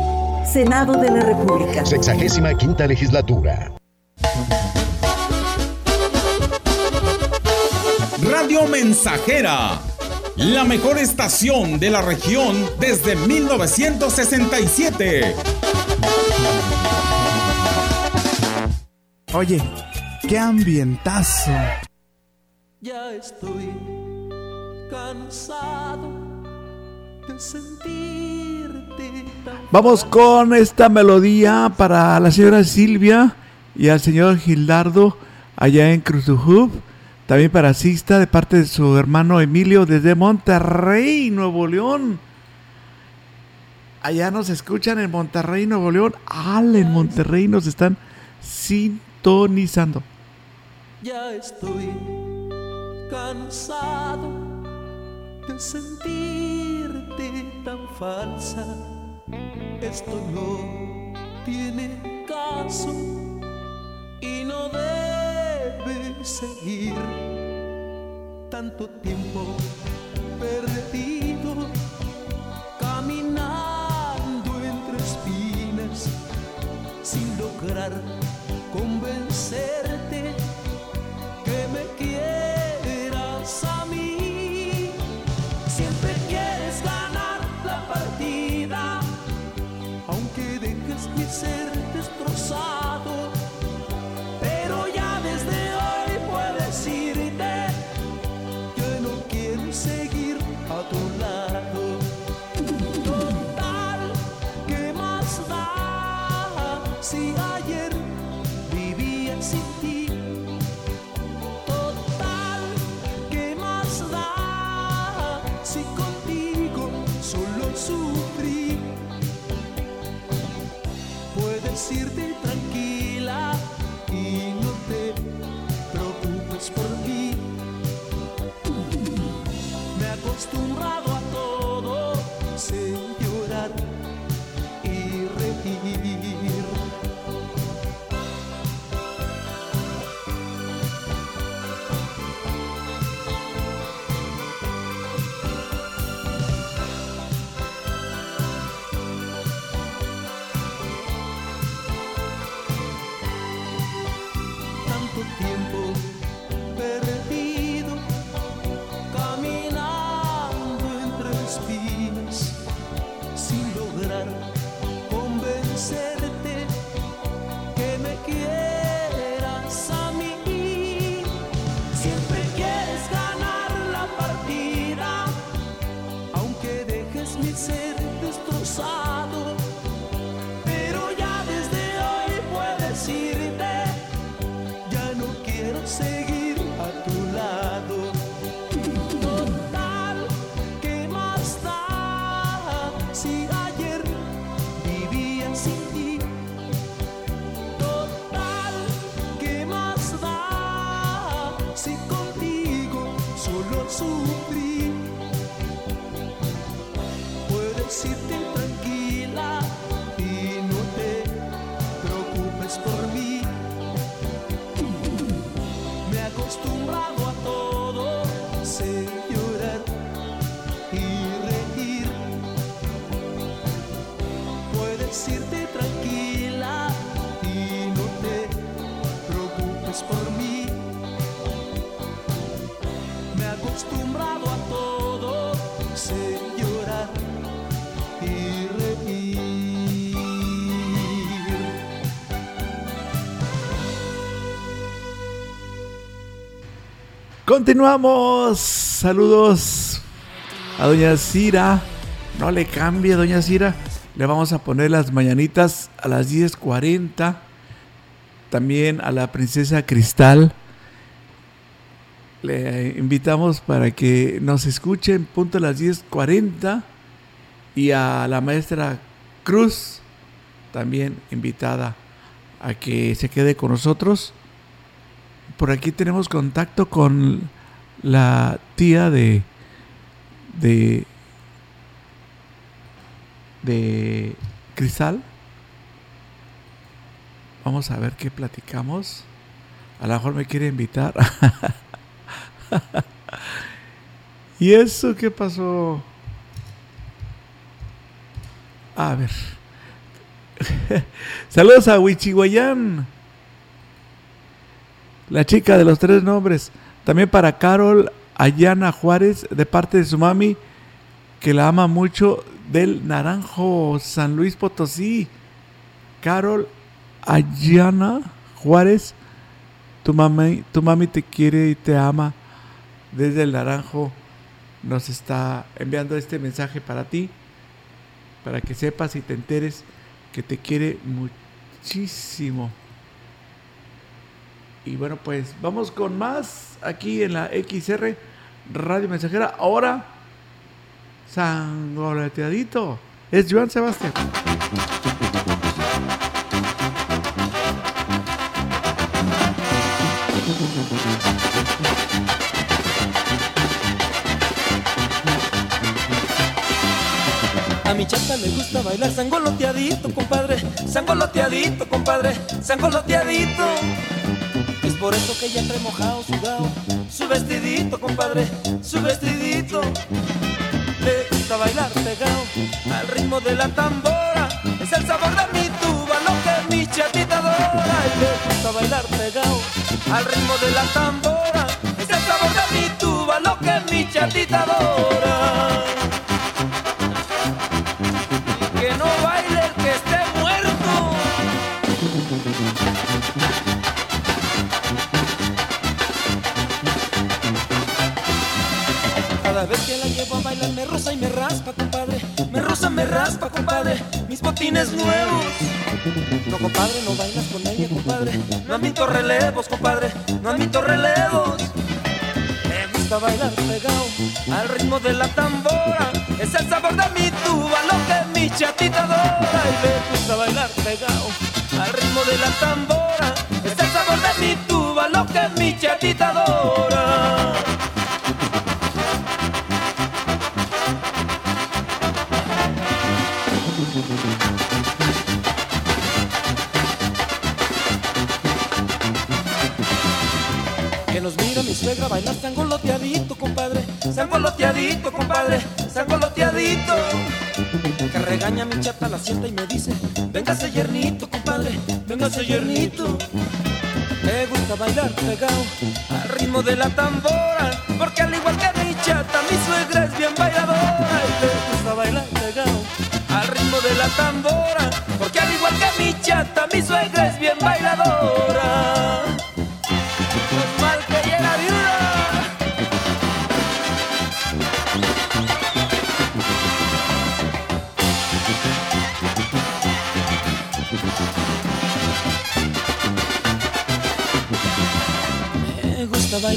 Senado 0.45 0.93
de 0.93 1.11
la 1.11 1.21
República. 1.21 1.85
Sexagésima 1.85 2.55
quinta 2.55 2.87
legislatura. 2.87 3.71
Radio 8.21 8.67
Mensajera, 8.67 9.79
la 10.35 10.63
mejor 10.63 10.97
estación 10.97 11.79
de 11.79 11.89
la 11.89 12.01
región 12.01 12.69
desde 12.79 13.15
1967. 13.15 15.35
Oye, 19.33 19.61
qué 20.27 20.37
ambientazo. 20.37 21.51
Ya 22.81 23.13
estoy 23.13 23.71
cansado 24.89 26.09
de 27.27 27.39
sentirte 27.39 27.91
tan 27.91 28.40
Vamos 29.71 30.03
con 30.03 30.53
esta 30.53 30.89
melodía 30.89 31.71
para 31.77 32.19
la 32.19 32.29
señora 32.29 32.61
Silvia 32.65 33.37
y 33.73 33.87
al 33.87 34.01
señor 34.01 34.37
Gildardo 34.37 35.15
allá 35.55 35.93
en 35.93 36.01
Cruzujub. 36.01 36.69
También 37.25 37.49
para 37.49 37.73
Sista 37.73 38.19
de 38.19 38.27
parte 38.27 38.57
de 38.57 38.65
su 38.65 38.97
hermano 38.97 39.39
Emilio 39.39 39.85
desde 39.85 40.13
Monterrey, 40.13 41.31
Nuevo 41.31 41.67
León. 41.67 42.19
Allá 44.01 44.29
nos 44.29 44.49
escuchan 44.49 44.99
en 44.99 45.09
Monterrey, 45.09 45.65
Nuevo 45.65 45.89
León. 45.89 46.15
Al 46.25 46.75
en 46.75 46.91
Monterrey 46.91 47.47
nos 47.47 47.65
están 47.65 47.95
sintonizando. 48.41 50.03
Ya 51.01 51.31
estoy 51.31 51.91
cansado 53.09 54.29
de 55.47 55.57
sentirte 55.57 57.45
tan 57.63 57.87
falsa. 57.97 58.90
Esto 59.81 60.21
no 60.31 60.59
tiene 61.43 62.25
caso 62.27 62.93
y 64.21 64.43
no 64.43 64.69
debe 64.69 66.23
seguir 66.23 66.93
tanto 68.51 68.87
tiempo 69.01 69.57
perdido 70.39 71.67
caminando 72.79 74.51
entre 74.63 74.97
espinas 74.97 76.07
sin 77.01 77.35
lograr 77.39 77.91
convencerte 78.71 80.35
que 81.43 81.67
me 81.73 81.83
quieras 81.97 83.63
a 83.63 83.85
mí. 83.85 84.00
Me 130.41 130.70
decirte 225.11 225.67
tranquila 225.73 226.87
y 227.43 227.89
no 227.97 228.05
te 228.23 228.47
preocupes 229.27 230.03
por 230.03 230.31
mí. 230.37 230.67
Me 233.35 233.43
he 233.43 233.47
acostumbrado 233.49 234.49
a 234.49 234.55
todo, 234.69 235.53
sé 235.95 236.39
llorar 236.57 237.09
y 238.21 238.69
reír. 238.79 239.37
Continuamos, 247.45 248.59
saludos 248.61 250.01
a 250.79 250.87
doña 250.87 251.17
Cira. 251.17 251.81
No 252.39 252.49
le 252.49 252.65
cambie, 252.65 253.15
doña 253.15 253.41
Cira. 253.41 253.75
Le 254.15 254.25
vamos 254.25 254.53
a 254.53 254.63
poner 254.63 254.91
las 254.91 255.11
mañanitas 255.11 255.89
a 256.01 256.07
las 256.07 256.31
10.40. 256.31 257.37
También 258.49 259.01
a 259.01 259.11
la 259.11 259.31
princesa 259.31 259.85
Cristal. 259.85 260.53
Le 262.41 262.95
invitamos 262.97 263.61
para 263.61 263.91
que 263.91 264.39
nos 264.41 264.65
escuchen 264.65 265.25
punto 265.25 265.57
a 265.57 265.61
las 265.61 265.79
10.40. 265.79 266.83
Y 267.75 267.91
a 267.91 268.27
la 268.27 268.41
maestra 268.41 268.99
Cruz, 269.43 270.01
también 270.73 271.17
invitada 271.31 271.95
a 272.61 272.73
que 272.73 273.15
se 273.15 273.29
quede 273.29 273.55
con 273.55 273.71
nosotros. 273.71 274.33
Por 275.57 275.71
aquí 275.71 275.91
tenemos 275.91 276.27
contacto 276.27 276.89
con 276.89 277.49
la 278.03 278.59
tía 278.75 279.09
de 279.09 279.43
de 280.59 281.05
de 283.61 284.35
Cristal. 284.75 285.21
Vamos 287.63 287.91
a 287.91 287.97
ver 287.97 288.13
qué 288.13 288.31
platicamos. 288.31 289.23
A 289.99 290.07
lo 290.07 290.13
mejor 290.13 290.33
me 290.33 290.45
quiere 290.45 290.67
invitar. 290.67 291.13
¿Y 294.59 294.73
eso 294.73 295.15
qué 295.15 295.29
pasó? 295.29 296.01
A 298.95 299.15
ver. 299.15 299.31
Saludos 301.49 301.87
a 301.87 301.99
Wichihuayán. 301.99 303.05
La 305.29 305.45
chica 305.45 305.77
de 305.77 305.85
los 305.85 305.99
tres 305.99 306.23
nombres. 306.23 306.71
También 307.03 307.29
para 307.29 307.57
Carol 307.57 308.11
Ayana 308.35 308.91
Juárez, 308.91 309.47
de 309.49 309.65
parte 309.65 309.97
de 309.97 310.05
su 310.05 310.17
mami, 310.17 310.57
que 311.39 311.53
la 311.53 311.67
ama 311.67 311.87
mucho, 311.87 312.43
del 312.71 313.07
Naranjo, 313.07 313.99
San 313.99 314.35
Luis 314.35 314.55
Potosí. 314.55 315.27
Carol 316.21 316.67
Ayana 317.23 318.21
Juárez, 318.57 319.13
tu 320.03 320.13
mami, 320.13 320.63
tu 320.71 320.81
mami 320.81 321.07
te 321.07 321.23
quiere 321.23 321.69
y 321.69 321.75
te 321.75 321.97
ama. 321.97 322.33
Desde 323.11 323.43
el 323.43 323.51
Naranjo 323.51 324.11
nos 324.83 325.09
está 325.09 325.65
enviando 325.77 326.15
este 326.15 326.39
mensaje 326.39 326.79
para 326.79 327.05
ti, 327.05 327.29
para 328.43 328.61
que 328.61 328.73
sepas 328.73 329.15
y 329.15 329.21
te 329.21 329.33
enteres 329.33 329.83
que 330.31 330.43
te 330.43 330.57
quiere 330.57 330.97
muchísimo. 331.03 332.71
Y 334.85 334.95
bueno, 334.95 335.17
pues 335.17 335.53
vamos 335.61 335.91
con 335.91 336.17
más 336.17 336.77
aquí 336.81 337.21
en 337.21 337.33
la 337.33 337.49
XR 337.49 338.15
Radio 338.73 339.09
Mensajera. 339.09 339.55
Ahora, 339.59 340.05
sangoleteadito. 341.33 342.99
Es 343.31 343.47
Joan 343.49 343.69
Sebastián. 343.69 344.11
A 357.85 357.93
mi 357.93 358.05
chata 358.05 358.35
le 358.37 358.49
gusta 358.49 358.81
bailar 358.81 359.11
sangoloteadito, 359.11 360.13
compadre, 360.13 360.57
sangoloteadito, 360.87 361.87
compadre, 361.87 362.35
sangoloteadito. 362.61 363.65
Es 364.83 364.93
por 364.95 365.13
eso 365.13 365.37
que 365.39 365.45
ella 365.45 365.65
trae 365.67 365.79
mojado, 365.79 366.23
sudado, 366.23 366.67
su 367.09 367.27
vestidito, 367.27 367.99
compadre, 367.99 368.45
su 368.81 369.01
vestidito. 369.01 369.81
Le 371.03 371.27
gusta 371.31 371.57
bailar 371.57 371.91
pegado 371.91 372.43
al 372.93 373.07
ritmo 373.07 373.39
de 373.41 373.55
la 373.55 373.67
tambora. 373.69 374.47
Es 374.81 374.91
el 374.93 375.05
sabor 375.05 375.31
de 375.35 375.59
mi 375.59 375.67
tuba, 375.81 376.15
lo 376.27 376.33
que 376.43 376.75
mi 376.75 376.87
chatita 376.87 377.37
adora. 377.37 377.97
Y 378.07 378.19
le 378.19 378.53
gusta 378.53 378.71
bailar 378.71 379.05
pegado 379.05 379.59
al 380.13 380.25
ritmo 380.25 380.53
de 380.57 380.71
la 380.71 380.83
tambora. 380.93 381.67
Es 381.97 382.09
el 382.09 382.21
sabor 382.29 382.51
de 382.59 382.79
mi 382.79 382.89
tuba, 382.99 383.39
lo 383.39 383.57
que 383.59 383.91
mi 383.91 384.11
chatita. 384.11 384.65
Rosa 400.91 401.13
y 401.13 401.17
me 401.17 401.29
raspa, 401.29 401.71
compadre. 401.71 402.19
Me 402.51 402.61
rosa, 402.61 402.89
me 402.89 403.05
raspa, 403.05 403.49
compadre. 403.49 403.95
Mis 404.27 404.41
botines 404.41 404.91
nuevos. 404.91 405.45
No, 406.47 406.57
compadre, 406.57 407.01
no 407.05 407.15
bailas 407.15 407.45
con 407.45 407.65
ella, 407.65 407.87
compadre. 407.87 408.39
No 408.67 408.75
admito 408.75 409.07
relevos, 409.07 409.67
compadre. 409.69 410.11
No 410.41 410.49
admito 410.49 410.81
relevos. 410.81 411.61
Me 412.67 412.87
gusta 412.93 413.19
bailar 413.19 413.51
pegado 413.51 414.05
al 414.51 414.69
ritmo 414.69 414.99
de 414.99 415.13
la 415.13 415.27
tambora. 415.29 416.11
Es 416.39 416.53
el 416.55 416.67
sabor 416.67 416.93
de 416.95 417.21
mi 417.21 417.31
tuba, 417.45 417.79
lo 417.89 417.97
que 418.07 418.39
mi 418.39 418.49
chatita 418.49 419.03
adora. 419.03 419.63
Y 419.71 419.87
me 419.87 420.17
gusta 420.17 420.35
bailar 420.35 420.69
pegado 420.83 421.27
al 421.81 421.93
ritmo 421.93 422.21
de 422.25 422.37
la 422.37 422.51
tambora. 422.59 423.00
Sangoloteadito, 444.21 445.11
compadre. 445.11 445.59
Sangoloteadito. 445.91 446.93
Que 448.11 448.19
regaña 448.19 448.65
mi 448.65 448.79
chata, 448.79 449.09
la 449.09 449.17
sienta 449.17 449.47
y 449.47 449.51
me 449.51 449.65
dice: 449.65 449.93
Véngase 450.31 450.69
yernito, 450.69 451.27
compadre. 451.27 451.71
Véngase 452.05 452.45
yernito. 452.45 453.17
Me 454.21 454.45
gusta 454.45 454.75
bailar 454.75 455.09
pegado 455.09 455.65
al 456.11 456.29
ritmo 456.37 456.61
de 456.61 456.75
la 456.75 456.89
tambora. 456.91 457.71
Porque 457.97 458.21
al 458.21 458.35
igual 458.35 458.55
que 458.57 458.85
mi 458.85 458.95
chata, 459.01 459.41
mi 459.49 459.57
suegra 459.65 460.05
es 460.05 460.15
bien 460.15 460.35
bailadora. 460.37 461.21
Y 461.25 461.31
me 461.41 461.73
gusta 461.73 461.93
bailar 461.95 462.25
pegado 462.25 462.77
al 463.27 463.47
ritmo 463.47 463.81
de 463.81 463.95
la 463.95 464.07
tambora. 464.09 465.00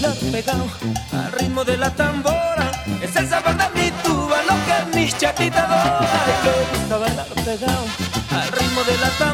Bailar 0.05 0.33
pegado 0.33 0.67
al 1.13 1.33
ritmo 1.33 1.65
de 1.65 1.77
la 1.77 1.91
tambora. 1.91 2.71
Es 3.03 3.17
el 3.17 3.29
sabor 3.29 3.57
de 3.57 3.81
mi 3.81 3.91
tuba, 4.03 4.37
lo 4.43 4.55
que 4.65 4.99
mis 4.99 5.17
chatitas 5.17 5.65
adora. 5.65 6.09
Y 6.43 6.47
me 6.47 6.79
gusta 6.79 6.97
bailar 6.99 7.27
pegado 7.45 7.85
al 8.31 8.53
ritmo 8.53 8.85
de 8.85 8.99
la 8.99 9.09
tambora. 9.19 9.34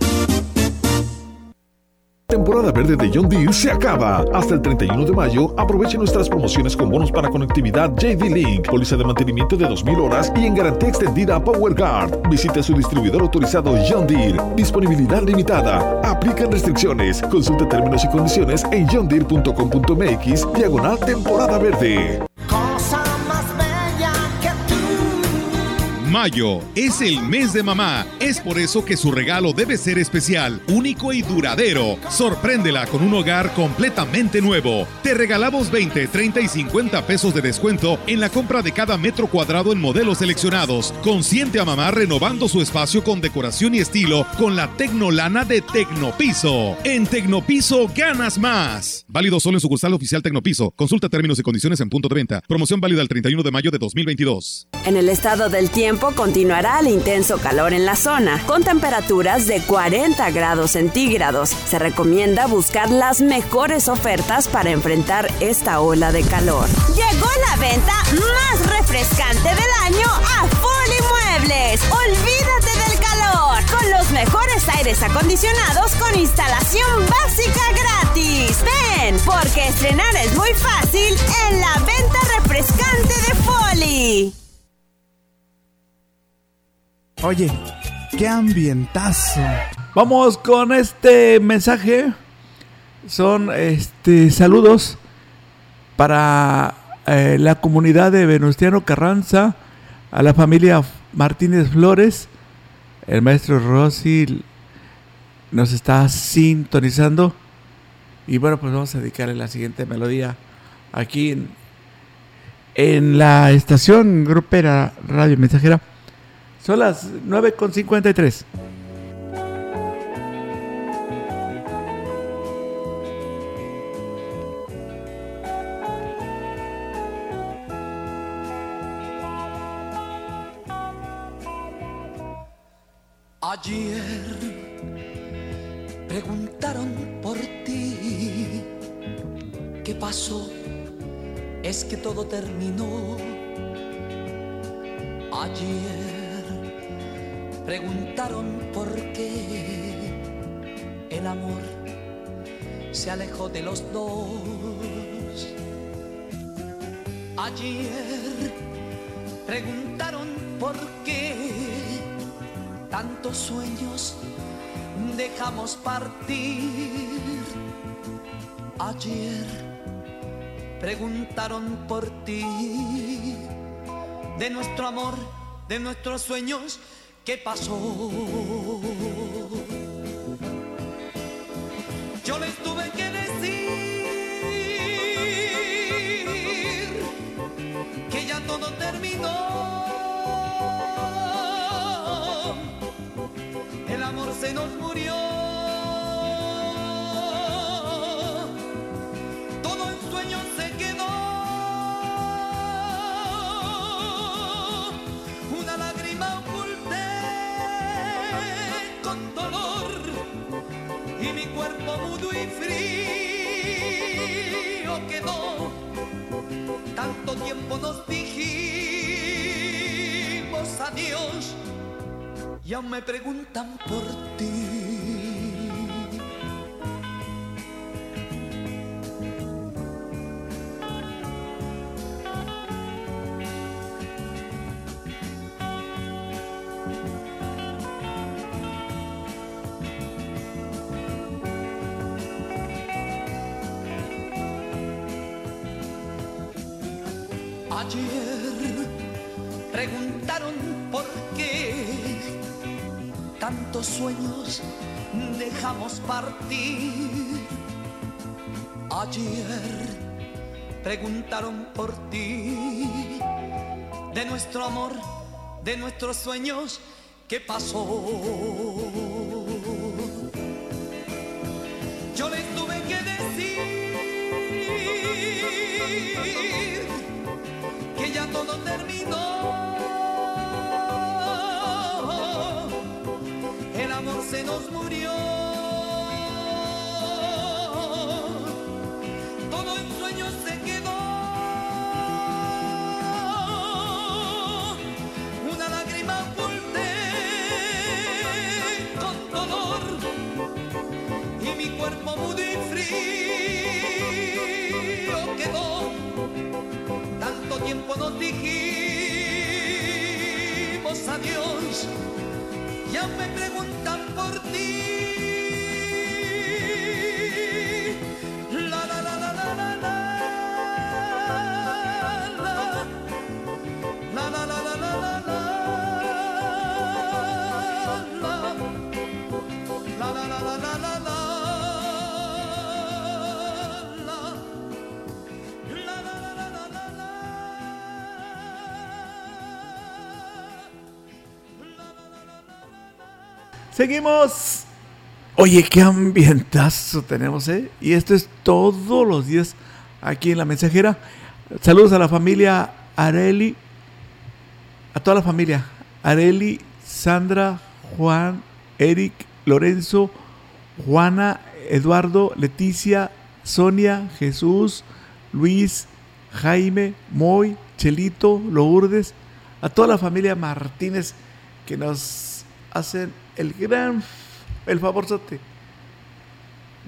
Temporada 2.51 2.73
verde 2.73 2.97
de 2.97 3.09
John 3.13 3.29
Deere 3.29 3.53
se 3.53 3.71
acaba. 3.71 4.25
Hasta 4.33 4.55
el 4.55 4.61
31 4.61 5.05
de 5.05 5.13
mayo, 5.13 5.53
aproveche 5.57 5.97
nuestras 5.97 6.27
promociones 6.27 6.75
con 6.75 6.89
bonos 6.89 7.09
para 7.09 7.29
conectividad 7.29 7.95
JD 7.95 8.23
Link, 8.23 8.67
póliza 8.69 8.97
de 8.97 9.05
mantenimiento 9.05 9.55
de 9.55 9.67
2.000 9.67 10.01
horas 10.01 10.33
y 10.35 10.47
en 10.47 10.55
garantía 10.55 10.89
extendida 10.89 11.41
PowerGuard. 11.41 12.29
Visite 12.29 12.61
su 12.61 12.73
distribuidor 12.73 13.21
autorizado 13.21 13.73
John 13.89 14.05
Deere. 14.05 14.37
Disponibilidad 14.57 15.23
limitada. 15.23 16.01
Aplican 16.03 16.51
restricciones. 16.51 17.21
Consulte 17.21 17.67
términos 17.67 18.03
y 18.03 18.09
condiciones 18.09 18.65
en 18.73 18.85
johndeere.com.mx 18.85 20.53
diagonal 20.53 20.99
temporada 20.99 21.57
verde. 21.57 22.30
Mayo 26.11 26.59
es 26.75 26.99
el 26.99 27.21
mes 27.21 27.53
de 27.53 27.63
mamá. 27.63 28.05
Es 28.19 28.41
por 28.41 28.59
eso 28.59 28.83
que 28.83 28.97
su 28.97 29.13
regalo 29.13 29.53
debe 29.53 29.77
ser 29.77 29.97
especial, 29.97 30.61
único 30.67 31.13
y 31.13 31.21
duradero. 31.21 31.97
Sorpréndela 32.09 32.85
con 32.87 33.01
un 33.01 33.13
hogar 33.13 33.53
completamente 33.53 34.41
nuevo. 34.41 34.85
Te 35.03 35.13
regalamos 35.13 35.71
20, 35.71 36.07
30 36.07 36.41
y 36.41 36.47
50 36.49 37.07
pesos 37.07 37.33
de 37.33 37.41
descuento 37.41 37.97
en 38.07 38.19
la 38.19 38.29
compra 38.29 38.61
de 38.61 38.73
cada 38.73 38.97
metro 38.97 39.27
cuadrado 39.27 39.71
en 39.71 39.79
modelos 39.79 40.17
seleccionados. 40.17 40.93
Consiente 41.01 41.61
a 41.61 41.65
mamá 41.65 41.91
renovando 41.91 42.49
su 42.49 42.61
espacio 42.61 43.05
con 43.05 43.21
decoración 43.21 43.73
y 43.73 43.79
estilo 43.79 44.27
con 44.37 44.57
la 44.57 44.67
Tecnolana 44.75 45.45
de 45.45 45.61
Tecnopiso. 45.61 46.75
En 46.83 47.07
Tecnopiso 47.07 47.89
ganas 47.95 48.37
más. 48.37 49.05
Válido 49.07 49.39
solo 49.39 49.55
en 49.55 49.61
sucursal 49.61 49.93
oficial 49.93 50.21
Tecnopiso. 50.21 50.71
Consulta 50.71 51.07
términos 51.07 51.39
y 51.39 51.41
condiciones 51.41 51.79
en 51.79 51.89
punto 51.89 52.09
de 52.09 52.15
venta. 52.15 52.41
Promoción 52.49 52.81
válida 52.81 53.01
el 53.01 53.07
31 53.07 53.41
de 53.43 53.51
mayo 53.51 53.71
de 53.71 53.77
2022. 53.77 54.67
En 54.85 54.97
el 54.97 55.07
estado 55.07 55.47
del 55.47 55.69
tiempo 55.69 56.00
continuará 56.09 56.79
el 56.79 56.87
intenso 56.87 57.37
calor 57.37 57.73
en 57.73 57.85
la 57.85 57.95
zona, 57.95 58.41
con 58.47 58.63
temperaturas 58.63 59.45
de 59.45 59.61
40 59.61 60.31
grados 60.31 60.71
centígrados. 60.71 61.49
Se 61.49 61.77
recomienda 61.77 62.47
buscar 62.47 62.89
las 62.89 63.21
mejores 63.21 63.87
ofertas 63.87 64.47
para 64.47 64.71
enfrentar 64.71 65.31
esta 65.39 65.79
ola 65.79 66.11
de 66.11 66.23
calor. 66.23 66.67
Llegó 66.95 67.29
la 67.47 67.55
venta 67.57 67.93
más 68.13 68.79
refrescante 68.79 69.49
del 69.49 69.71
año 69.85 70.07
a 70.07 70.47
Foli 70.47 71.37
Muebles. 71.37 71.81
Olvídate 71.91 72.89
del 72.89 72.99
calor 72.99 73.63
con 73.69 73.91
los 73.91 74.09
mejores 74.11 74.67
aires 74.75 75.01
acondicionados 75.03 75.91
con 75.95 76.19
instalación 76.19 77.05
básica 77.07 77.61
gratis. 77.75 78.57
Ven, 78.63 79.17
porque 79.25 79.67
estrenar 79.67 80.15
es 80.15 80.33
muy 80.35 80.53
fácil 80.55 81.15
en 81.49 81.61
la 81.61 81.73
venta 81.79 82.19
refrescante 82.39 83.13
de 83.13 83.35
Foli. 83.43 84.33
Oye, 87.23 87.51
qué 88.17 88.27
ambientazo. 88.27 89.41
Vamos 89.93 90.39
con 90.39 90.71
este 90.71 91.39
mensaje. 91.39 92.11
Son 93.07 93.51
este 93.55 94.31
saludos 94.31 94.97
para 95.97 96.73
eh, 97.05 97.37
la 97.39 97.61
comunidad 97.61 98.11
de 98.11 98.25
Venustiano 98.25 98.83
Carranza, 98.85 99.55
a 100.09 100.23
la 100.23 100.33
familia 100.33 100.81
Martínez 101.13 101.69
Flores. 101.69 102.27
El 103.05 103.21
maestro 103.21 103.59
Rossi 103.59 104.43
nos 105.51 105.73
está 105.73 106.09
sintonizando. 106.09 107.35
Y 108.25 108.39
bueno, 108.39 108.59
pues 108.59 108.73
vamos 108.73 108.95
a 108.95 108.99
dedicarle 108.99 109.35
la 109.35 109.47
siguiente 109.47 109.85
melodía 109.85 110.37
aquí 110.91 111.33
en, 111.33 111.49
en 112.73 113.19
la 113.19 113.51
estación 113.51 114.23
grupera 114.23 114.93
Radio 115.07 115.37
Mensajera. 115.37 115.81
Son 116.63 116.77
las 116.77 117.11
9.53. 117.11 118.45
Ayer 133.41 134.03
preguntaron 136.07 137.19
por 137.23 137.37
ti. 137.65 138.63
¿Qué 139.83 139.95
pasó? 139.99 140.47
Es 141.63 141.83
que 141.83 141.97
todo 141.97 142.27
terminó. 142.27 143.17
Ayer 145.33 146.20
preguntaron 147.65 148.69
por 148.73 148.89
qué 149.13 150.11
el 151.09 151.27
amor 151.27 151.61
se 152.91 153.11
alejó 153.11 153.49
de 153.49 153.61
los 153.61 153.91
dos. 153.93 155.47
Ayer 157.37 158.51
preguntaron 159.45 160.27
por 160.59 160.75
qué 161.03 161.35
tantos 162.89 163.37
sueños 163.37 164.17
dejamos 165.17 165.75
partir. 165.77 167.41
Ayer 168.79 169.45
preguntaron 170.79 171.85
por 171.87 172.09
ti, 172.25 173.37
de 174.39 174.49
nuestro 174.49 174.87
amor, 174.87 175.13
de 175.67 175.79
nuestros 175.79 176.23
sueños, 176.23 176.79
¿qué 177.25 177.37
pasó? 177.37 177.77
Yo 182.25 182.39
les 182.39 182.55
tuve 182.57 182.89
que 182.91 183.09
decir 183.09 183.69
que 188.09 188.25
ya 188.25 188.39
todo 188.47 188.71
terminó. 188.73 189.40
Tanto 217.01 217.33
tiempo 217.43 217.77
nos 217.77 218.05
dijimos 218.05 218.69
adiós 220.79 221.55
y 222.63 222.75
aún 222.75 222.91
me 222.91 223.01
preguntan 223.01 223.75
por 223.87 224.03
ti. 224.37 225.00
Dejamos 255.71 256.01
partir. 256.01 257.47
Ayer 258.89 259.87
preguntaron 260.83 261.67
por 261.73 261.93
ti, 262.09 263.19
de 264.13 264.25
nuestro 264.25 264.65
amor, 264.65 264.91
de 265.63 265.77
nuestros 265.77 266.17
sueños, 266.17 266.81
¿qué 267.29 267.39
pasó? 267.39 267.85
Yo 272.17 272.29
les 272.29 272.55
tuve 272.55 272.81
que 272.89 272.97
decir 273.11 273.57
que 277.97 278.11
ya 278.11 278.27
todo 278.27 278.57
terminó. 278.57 279.65
El 283.73 283.91
amor 283.93 284.21
se 284.29 284.43
nos 284.43 284.69
murió. 284.69 285.60
Cuando 308.01 308.19
dijimos 308.19 308.41
adiós, 311.07 311.87
ya 312.91 313.05
me 313.05 313.27
preguntan 313.27 314.07
por 314.15 314.39
ti. 314.51 315.20
Seguimos. 343.81 344.65
Oye, 345.35 345.63
qué 345.63 345.81
ambientazo 345.81 347.01
tenemos, 347.01 347.47
¿eh? 347.47 347.71
Y 347.81 347.93
esto 347.93 348.13
es 348.13 348.29
todos 348.43 349.07
los 349.07 349.25
días 349.25 349.55
aquí 350.03 350.31
en 350.31 350.37
La 350.37 350.45
Mensajera. 350.45 350.99
Saludos 351.61 351.91
a 351.91 351.97
la 351.97 352.07
familia 352.07 352.71
Areli, 352.95 353.55
a 354.93 354.99
toda 354.99 355.15
la 355.15 355.23
familia. 355.23 355.65
Areli, 356.03 356.61
Sandra, 356.85 357.59
Juan, 357.97 358.43
Eric, 358.77 359.13
Lorenzo, 359.45 360.11
Juana, 360.85 361.39
Eduardo, 361.67 362.33
Leticia, 362.37 363.09
Sonia, 363.41 364.11
Jesús, 364.19 364.83
Luis, 365.33 365.87
Jaime, 366.33 366.93
Moy, 367.09 367.57
Chelito, 367.77 368.39
Lourdes, 368.47 369.15
a 369.59 369.69
toda 369.69 369.87
la 369.87 369.97
familia 369.97 370.35
Martínez 370.35 371.15
que 371.65 371.77
nos 371.77 372.45
hacen 372.71 373.11
el 373.35 373.53
gran, 373.53 374.03
el 374.65 374.79
favorzote 374.79 375.39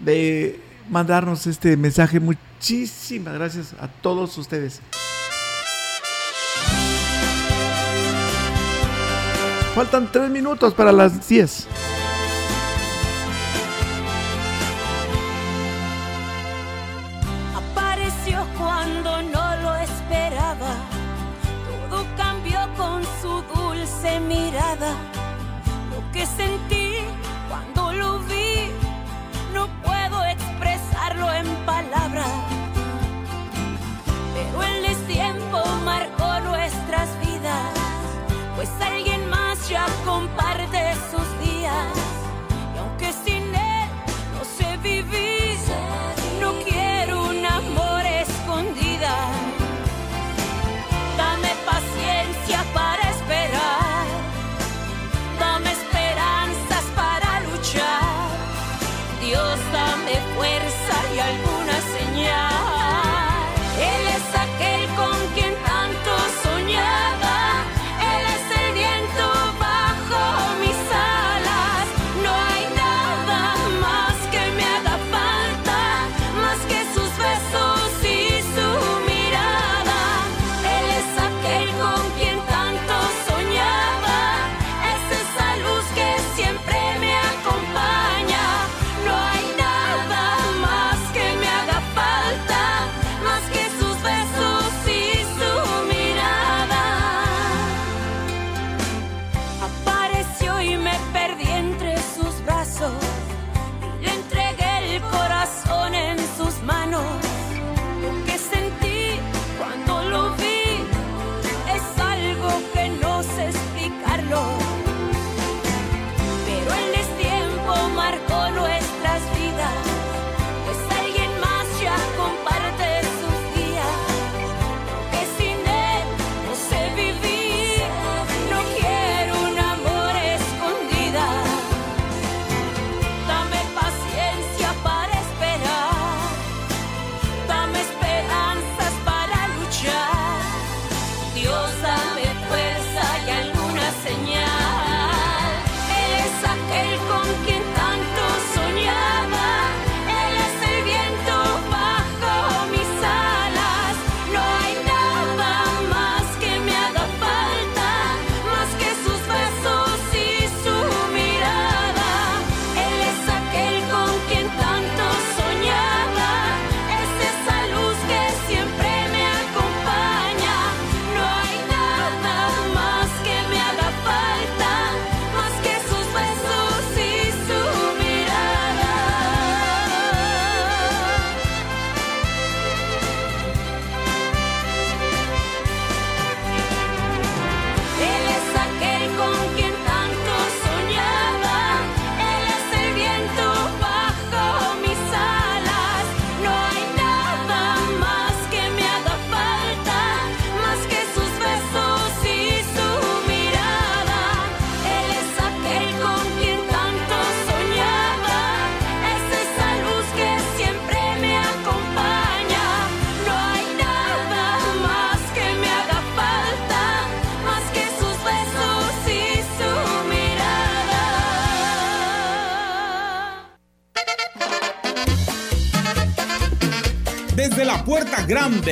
de 0.04 0.60
mandarnos 0.90 1.48
este 1.48 1.78
mensaje. 1.78 2.20
Muchísimas 2.20 3.34
gracias 3.34 3.74
a 3.80 3.88
todos 3.88 4.38
ustedes. 4.38 4.82
Faltan 9.76 10.12
tres 10.12 10.30
minutos 10.30 10.74
para 10.74 10.92
las 10.92 11.28
10. 11.28 11.68